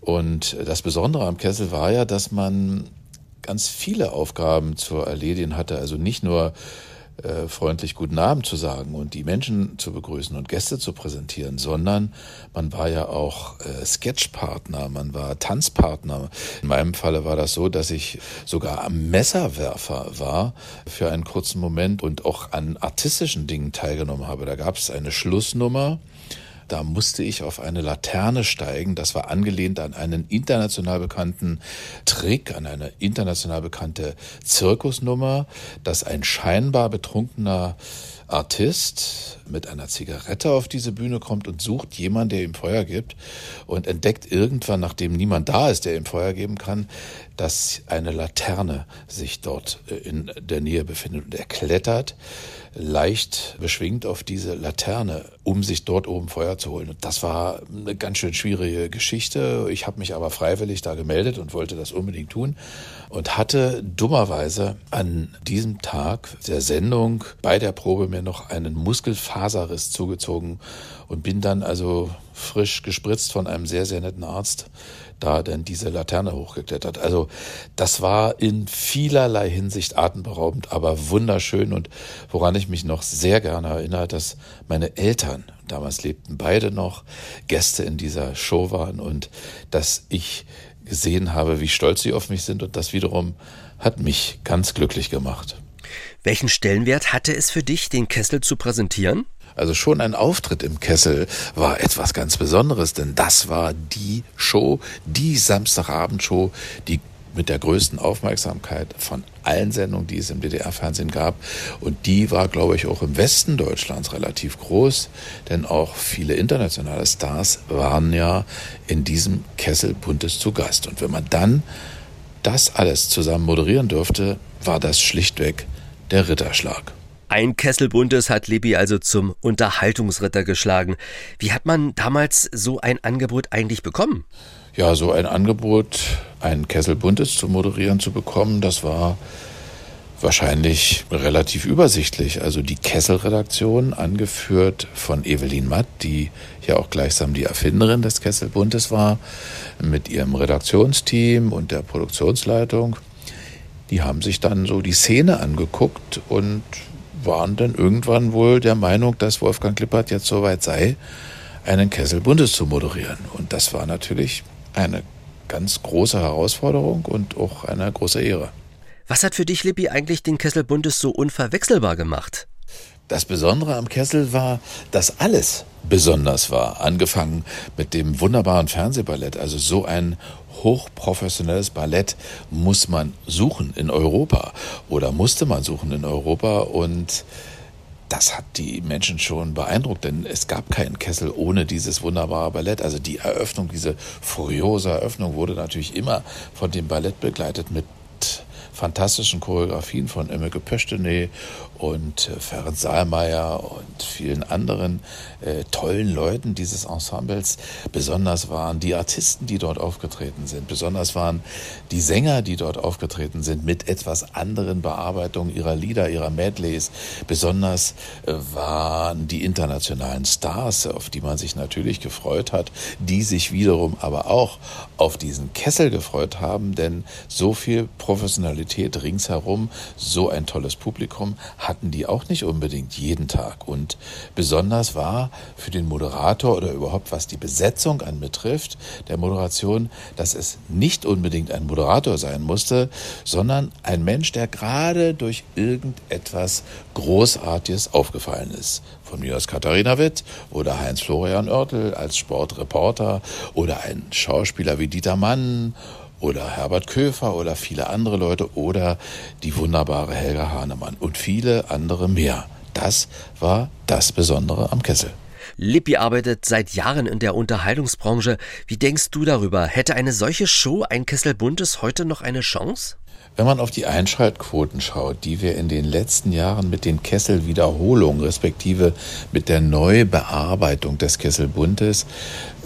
Und 0.00 0.56
das 0.64 0.80
Besondere 0.80 1.26
am 1.26 1.36
Kessel 1.36 1.70
war 1.70 1.92
ja, 1.92 2.06
dass 2.06 2.32
man 2.32 2.84
ganz 3.42 3.68
viele 3.68 4.12
Aufgaben 4.12 4.78
zu 4.78 4.96
erledigen 4.96 5.58
hatte. 5.58 5.76
Also 5.76 5.96
nicht 5.96 6.22
nur 6.22 6.54
äh, 7.22 7.46
freundlich 7.46 7.94
guten 7.94 8.18
Abend 8.18 8.46
zu 8.46 8.56
sagen 8.56 8.94
und 8.94 9.12
die 9.12 9.22
Menschen 9.22 9.78
zu 9.78 9.92
begrüßen 9.92 10.34
und 10.34 10.48
Gäste 10.48 10.78
zu 10.78 10.94
präsentieren, 10.94 11.58
sondern 11.58 12.14
man 12.54 12.72
war 12.72 12.88
ja 12.88 13.06
auch 13.06 13.60
äh, 13.60 13.84
Sketchpartner, 13.84 14.88
man 14.88 15.12
war 15.12 15.38
Tanzpartner. 15.38 16.30
In 16.62 16.68
meinem 16.68 16.94
Falle 16.94 17.26
war 17.26 17.36
das 17.36 17.52
so, 17.52 17.68
dass 17.68 17.90
ich 17.90 18.18
sogar 18.46 18.82
am 18.82 19.10
Messerwerfer 19.10 20.18
war 20.18 20.54
für 20.86 21.10
einen 21.10 21.24
kurzen 21.24 21.60
Moment 21.60 22.02
und 22.02 22.24
auch 22.24 22.52
an 22.52 22.78
artistischen 22.78 23.46
Dingen 23.46 23.72
teilgenommen 23.72 24.26
habe. 24.26 24.46
Da 24.46 24.56
gab 24.56 24.78
es 24.78 24.90
eine 24.90 25.12
Schlussnummer. 25.12 25.98
Da 26.68 26.82
musste 26.82 27.22
ich 27.22 27.42
auf 27.42 27.60
eine 27.60 27.80
Laterne 27.80 28.44
steigen. 28.44 28.94
Das 28.94 29.14
war 29.14 29.30
angelehnt 29.30 29.78
an 29.78 29.94
einen 29.94 30.26
international 30.28 30.98
bekannten 30.98 31.60
Trick, 32.04 32.54
an 32.56 32.66
eine 32.66 32.92
international 32.98 33.62
bekannte 33.62 34.14
Zirkusnummer, 34.44 35.46
dass 35.84 36.02
ein 36.02 36.24
scheinbar 36.24 36.90
betrunkener 36.90 37.76
Artist 38.28 39.38
mit 39.48 39.68
einer 39.68 39.86
Zigarette 39.88 40.50
auf 40.50 40.68
diese 40.68 40.92
Bühne 40.92 41.20
kommt 41.20 41.46
und 41.46 41.62
sucht 41.62 41.94
jemanden, 41.94 42.30
der 42.30 42.42
ihm 42.42 42.54
Feuer 42.54 42.84
gibt 42.84 43.16
und 43.66 43.86
entdeckt 43.86 44.30
irgendwann, 44.30 44.80
nachdem 44.80 45.12
niemand 45.12 45.48
da 45.48 45.70
ist, 45.70 45.84
der 45.84 45.96
ihm 45.96 46.06
Feuer 46.06 46.32
geben 46.32 46.58
kann, 46.58 46.88
dass 47.36 47.82
eine 47.86 48.10
Laterne 48.10 48.86
sich 49.06 49.40
dort 49.40 49.80
in 50.04 50.32
der 50.40 50.60
Nähe 50.60 50.84
befindet 50.84 51.26
und 51.26 51.34
er 51.34 51.44
klettert 51.44 52.16
leicht 52.78 53.56
beschwingt 53.58 54.04
auf 54.04 54.22
dieseLaterne, 54.22 55.24
um 55.44 55.62
sich 55.62 55.84
dort 55.84 56.06
oben 56.06 56.28
Feuer 56.28 56.58
zu 56.58 56.72
holen. 56.72 56.90
Und 56.90 57.04
das 57.04 57.22
war 57.22 57.62
eine 57.74 57.96
ganz 57.96 58.18
schön 58.18 58.34
schwierige 58.34 58.90
Geschichte. 58.90 59.68
Ich 59.70 59.86
habe 59.86 59.98
mich 59.98 60.14
aber 60.14 60.30
freiwillig 60.30 60.82
da 60.82 60.94
gemeldet 60.94 61.38
und 61.38 61.54
wollte 61.54 61.74
das 61.74 61.92
unbedingt 61.92 62.30
tun 62.30 62.56
und 63.16 63.38
hatte 63.38 63.82
dummerweise 63.82 64.76
an 64.90 65.34
diesem 65.42 65.80
Tag 65.80 66.28
der 66.46 66.60
Sendung 66.60 67.24
bei 67.40 67.58
der 67.58 67.72
Probe 67.72 68.08
mir 68.08 68.20
noch 68.20 68.50
einen 68.50 68.74
Muskelfaserriss 68.74 69.90
zugezogen 69.90 70.60
und 71.08 71.22
bin 71.22 71.40
dann 71.40 71.62
also 71.62 72.10
frisch 72.34 72.82
gespritzt 72.82 73.32
von 73.32 73.46
einem 73.46 73.66
sehr, 73.66 73.86
sehr 73.86 74.02
netten 74.02 74.22
Arzt 74.22 74.66
da 75.18 75.42
dann 75.42 75.64
diese 75.64 75.88
Laterne 75.88 76.32
hochgeklettert. 76.32 76.98
Also 76.98 77.28
das 77.74 78.02
war 78.02 78.38
in 78.38 78.68
vielerlei 78.68 79.48
Hinsicht 79.48 79.96
atemberaubend, 79.96 80.72
aber 80.72 81.08
wunderschön 81.08 81.72
und 81.72 81.88
woran 82.30 82.54
ich 82.54 82.68
mich 82.68 82.84
noch 82.84 83.00
sehr 83.00 83.40
gerne 83.40 83.68
erinnere, 83.68 84.08
dass 84.08 84.36
meine 84.68 84.98
Eltern, 84.98 85.44
damals 85.68 86.02
lebten 86.02 86.36
beide 86.36 86.70
noch, 86.70 87.04
Gäste 87.48 87.82
in 87.82 87.96
dieser 87.96 88.34
Show 88.34 88.70
waren 88.70 89.00
und 89.00 89.30
dass 89.70 90.04
ich 90.10 90.44
gesehen 90.86 91.34
habe, 91.34 91.60
wie 91.60 91.68
stolz 91.68 92.02
sie 92.02 92.12
auf 92.12 92.30
mich 92.30 92.42
sind 92.42 92.62
und 92.62 92.76
das 92.76 92.92
wiederum 92.92 93.34
hat 93.78 94.00
mich 94.00 94.38
ganz 94.44 94.72
glücklich 94.72 95.10
gemacht. 95.10 95.56
Welchen 96.22 96.48
Stellenwert 96.48 97.12
hatte 97.12 97.34
es 97.36 97.50
für 97.50 97.62
dich, 97.62 97.88
den 97.88 98.08
Kessel 98.08 98.40
zu 98.40 98.56
präsentieren? 98.56 99.26
Also 99.54 99.74
schon 99.74 100.00
ein 100.00 100.14
Auftritt 100.14 100.62
im 100.62 100.80
Kessel 100.80 101.26
war 101.54 101.80
etwas 101.80 102.12
ganz 102.14 102.36
Besonderes, 102.36 102.92
denn 102.92 103.14
das 103.14 103.48
war 103.48 103.72
die 103.72 104.22
Show, 104.36 104.80
die 105.06 105.36
Samstagabendshow, 105.36 106.52
die 106.88 107.00
mit 107.36 107.48
der 107.48 107.58
größten 107.58 107.98
Aufmerksamkeit 107.98 108.94
von 108.98 109.24
allen 109.42 109.72
Sendungen, 109.72 110.06
die 110.06 110.18
es 110.18 110.30
im 110.30 110.40
DDR-Fernsehen 110.40 111.10
gab. 111.10 111.36
Und 111.80 112.06
die 112.06 112.30
war, 112.30 112.48
glaube 112.48 112.76
ich, 112.76 112.86
auch 112.86 113.02
im 113.02 113.16
Westen 113.16 113.56
Deutschlands 113.56 114.12
relativ 114.12 114.58
groß, 114.58 115.08
denn 115.48 115.64
auch 115.64 115.94
viele 115.94 116.34
internationale 116.34 117.06
Stars 117.06 117.60
waren 117.68 118.12
ja 118.12 118.44
in 118.86 119.04
diesem 119.04 119.44
Kessel 119.56 119.94
Buntes 119.94 120.38
zu 120.38 120.52
Gast. 120.52 120.86
Und 120.86 121.00
wenn 121.00 121.10
man 121.10 121.26
dann 121.30 121.62
das 122.42 122.74
alles 122.74 123.08
zusammen 123.08 123.44
moderieren 123.44 123.88
durfte, 123.88 124.38
war 124.64 124.80
das 124.80 125.00
schlichtweg 125.00 125.66
der 126.10 126.28
Ritterschlag. 126.28 126.92
Ein 127.28 127.56
Kessel 127.56 127.88
Buntes 127.88 128.30
hat 128.30 128.46
Libby 128.46 128.76
also 128.76 128.98
zum 128.98 129.34
Unterhaltungsritter 129.40 130.44
geschlagen. 130.44 130.96
Wie 131.40 131.50
hat 131.50 131.66
man 131.66 131.92
damals 131.96 132.48
so 132.52 132.80
ein 132.80 133.02
Angebot 133.02 133.48
eigentlich 133.50 133.82
bekommen? 133.82 134.24
Ja, 134.76 134.94
so 134.94 135.10
ein 135.10 135.24
Angebot, 135.24 136.00
ein 136.38 136.68
Kessel 136.68 136.96
Buntes 136.96 137.34
zu 137.34 137.48
moderieren 137.48 137.98
zu 137.98 138.12
bekommen, 138.12 138.60
das 138.60 138.84
war 138.84 139.16
wahrscheinlich 140.20 141.06
relativ 141.10 141.64
übersichtlich. 141.64 142.42
Also 142.42 142.60
die 142.60 142.74
Kessel-Redaktion, 142.74 143.94
angeführt 143.94 144.86
von 144.92 145.24
Evelyn 145.24 145.66
Matt, 145.66 145.86
die 146.02 146.30
ja 146.66 146.76
auch 146.76 146.90
gleichsam 146.90 147.32
die 147.32 147.44
Erfinderin 147.44 148.02
des 148.02 148.20
Kessel 148.20 148.50
Buntes 148.50 148.90
war, 148.90 149.18
mit 149.80 150.10
ihrem 150.10 150.34
Redaktionsteam 150.34 151.54
und 151.54 151.70
der 151.70 151.80
Produktionsleitung, 151.80 152.96
die 153.88 154.02
haben 154.02 154.20
sich 154.20 154.40
dann 154.40 154.66
so 154.66 154.82
die 154.82 154.92
Szene 154.92 155.40
angeguckt 155.40 156.20
und 156.28 156.62
waren 157.24 157.56
dann 157.56 157.74
irgendwann 157.74 158.34
wohl 158.34 158.60
der 158.60 158.74
Meinung, 158.74 159.16
dass 159.16 159.40
Wolfgang 159.40 159.74
Klippert 159.74 160.10
jetzt 160.10 160.26
soweit 160.26 160.62
sei, 160.62 160.96
einen 161.64 161.88
Kessel 161.88 162.20
Bundes 162.20 162.52
zu 162.52 162.66
moderieren. 162.66 163.16
Und 163.32 163.54
das 163.54 163.72
war 163.72 163.86
natürlich 163.86 164.44
eine 164.76 165.02
ganz 165.48 165.82
große 165.82 166.20
Herausforderung 166.20 167.04
und 167.04 167.36
auch 167.36 167.64
eine 167.64 167.90
große 167.90 168.20
Ehre. 168.20 168.50
Was 169.08 169.22
hat 169.22 169.34
für 169.34 169.44
dich, 169.44 169.64
Lippi, 169.64 169.88
eigentlich 169.88 170.22
den 170.22 170.38
Kessel 170.38 170.64
Bundes 170.64 171.00
so 171.00 171.10
unverwechselbar 171.10 171.96
gemacht? 171.96 172.48
Das 173.08 173.24
Besondere 173.24 173.76
am 173.76 173.88
Kessel 173.88 174.32
war, 174.32 174.58
dass 174.90 175.20
alles 175.20 175.64
besonders 175.88 176.50
war. 176.50 176.80
Angefangen 176.80 177.44
mit 177.76 177.94
dem 177.94 178.20
wunderbaren 178.20 178.66
Fernsehballett. 178.66 179.36
Also 179.36 179.58
so 179.58 179.84
ein 179.84 180.16
hochprofessionelles 180.64 181.70
Ballett 181.70 182.16
muss 182.50 182.88
man 182.88 183.12
suchen 183.26 183.72
in 183.76 183.90
Europa 183.90 184.52
oder 184.88 185.12
musste 185.12 185.46
man 185.46 185.62
suchen 185.62 185.92
in 185.92 186.04
Europa 186.04 186.60
und 186.60 187.24
das 188.08 188.36
hat 188.36 188.44
die 188.56 188.80
Menschen 188.82 189.18
schon 189.18 189.54
beeindruckt, 189.54 190.04
denn 190.04 190.26
es 190.26 190.46
gab 190.46 190.70
keinen 190.70 190.98
Kessel 190.98 191.32
ohne 191.34 191.66
dieses 191.66 192.02
wunderbare 192.02 192.50
Ballett. 192.50 192.80
Also 192.80 192.98
die 192.98 193.18
Eröffnung, 193.18 193.68
diese 193.68 193.96
furiose 194.20 194.90
Eröffnung 194.90 195.34
wurde 195.34 195.54
natürlich 195.54 195.96
immer 195.96 196.22
von 196.54 196.70
dem 196.70 196.86
Ballett 196.86 197.20
begleitet 197.20 197.70
mit 197.70 197.84
fantastischen 198.72 199.40
Choreografien 199.40 200.06
von 200.06 200.28
Emmeke 200.28 200.60
Pöchtene 200.60 201.30
und 201.78 202.28
äh, 202.28 202.40
Ferenc 202.40 202.76
Saalmeier 202.76 203.62
und 203.62 204.02
vielen 204.02 204.42
anderen 204.42 205.00
äh, 205.40 205.64
tollen 205.70 206.12
Leuten 206.12 206.54
dieses 206.54 206.84
Ensembles. 206.84 207.58
Besonders 207.92 208.48
waren 208.48 208.80
die 208.80 208.94
Artisten, 208.94 209.46
die 209.46 209.58
dort 209.58 209.78
aufgetreten 209.78 210.46
sind. 210.46 210.68
Besonders 210.68 211.14
waren 211.14 211.42
die 211.90 212.00
Sänger, 212.00 212.42
die 212.42 212.56
dort 212.56 212.78
aufgetreten 212.78 213.42
sind, 213.42 213.64
mit 213.64 213.88
etwas 213.88 214.34
anderen 214.34 214.82
Bearbeitungen 214.82 215.54
ihrer 215.54 215.76
Lieder, 215.76 216.08
ihrer 216.08 216.30
Medleys. 216.30 216.90
Besonders 217.26 217.94
äh, 218.26 218.34
waren 218.52 219.28
die 219.28 219.44
internationalen 219.44 220.24
Stars, 220.24 220.86
auf 220.86 221.10
die 221.10 221.20
man 221.20 221.38
sich 221.38 221.56
natürlich 221.56 222.00
gefreut 222.00 222.52
hat, 222.52 222.72
die 222.98 223.22
sich 223.22 223.52
wiederum 223.52 223.96
aber 224.00 224.30
auch 224.30 224.58
auf 224.96 225.16
diesen 225.16 225.52
Kessel 225.52 225.90
gefreut 225.90 226.40
haben, 226.40 226.74
denn 226.74 227.04
so 227.28 227.54
viel 227.54 227.88
Professionalität 227.98 229.02
ringsherum, 229.02 229.70
so 229.96 230.30
ein 230.30 230.46
tolles 230.46 230.76
Publikum 230.76 231.36
hatten 231.66 231.90
die 231.90 232.06
auch 232.06 232.28
nicht 232.28 232.44
unbedingt 232.44 232.96
jeden 232.96 233.28
Tag. 233.28 233.66
Und 233.66 233.96
besonders 234.34 234.94
war 234.94 235.30
für 235.56 235.70
den 235.70 235.88
Moderator 235.88 236.56
oder 236.56 236.72
überhaupt 236.72 237.12
was 237.12 237.26
die 237.26 237.36
Besetzung 237.36 238.02
anbetrifft, 238.02 238.78
der 239.08 239.16
Moderation, 239.16 239.90
dass 240.16 240.34
es 240.34 240.58
nicht 240.68 241.06
unbedingt 241.06 241.50
ein 241.50 241.66
Moderator 241.66 242.18
sein 242.18 242.42
musste, 242.42 242.88
sondern 243.24 243.72
ein 243.82 244.04
Mensch, 244.04 244.32
der 244.32 244.46
gerade 244.46 245.14
durch 245.14 245.44
irgendetwas 245.54 246.62
Großartiges 246.94 247.92
aufgefallen 247.94 248.50
ist. 248.52 248.82
Von 249.02 249.20
mir 249.20 249.36
aus 249.36 249.46
Katharina 249.46 249.98
Witt 249.98 250.24
oder 250.50 250.80
Heinz-Florian 250.80 251.48
Oertel 251.48 251.94
als 251.94 252.16
Sportreporter 252.16 253.22
oder 253.54 253.84
ein 253.84 254.04
Schauspieler 254.10 254.78
wie 254.78 254.88
Dieter 254.88 255.16
Mann 255.16 255.74
oder 256.20 256.56
Herbert 256.56 256.86
Köfer 256.86 257.34
oder 257.34 257.56
viele 257.56 257.88
andere 257.88 258.16
Leute 258.16 258.56
oder 258.56 258.98
die 259.42 259.56
wunderbare 259.56 260.14
Helga 260.14 260.50
Hahnemann 260.50 260.96
und 260.98 261.18
viele 261.18 261.70
andere 261.70 262.08
mehr. 262.08 262.46
Das 262.74 263.08
war 263.40 263.70
das 263.86 264.12
Besondere 264.12 264.72
am 264.72 264.82
Kessel. 264.82 265.10
Lippi 265.56 265.96
arbeitet 265.96 266.44
seit 266.44 266.74
Jahren 266.74 267.06
in 267.06 267.18
der 267.18 267.34
Unterhaltungsbranche. 267.34 268.36
Wie 268.66 268.76
denkst 268.76 269.10
du 269.10 269.24
darüber? 269.24 269.66
Hätte 269.66 269.94
eine 269.94 270.12
solche 270.12 270.46
Show, 270.46 270.84
ein 270.88 271.06
Kessel 271.06 271.34
Buntes, 271.34 271.80
heute 271.80 272.04
noch 272.04 272.20
eine 272.20 272.40
Chance? 272.40 272.96
Wenn 273.36 273.44
man 273.44 273.60
auf 273.60 273.70
die 273.70 273.84
Einschaltquoten 273.84 274.80
schaut, 274.80 275.24
die 275.24 275.42
wir 275.42 275.56
in 275.56 275.68
den 275.68 275.84
letzten 275.84 276.32
Jahren 276.32 276.70
mit 276.70 276.86
den 276.86 277.02
Kesselwiederholungen 277.02 278.22
respektive 278.22 278.94
mit 279.30 279.50
der 279.50 279.60
Neubearbeitung 279.60 280.96
des 280.96 281.18
Kesselbuntes 281.18 282.06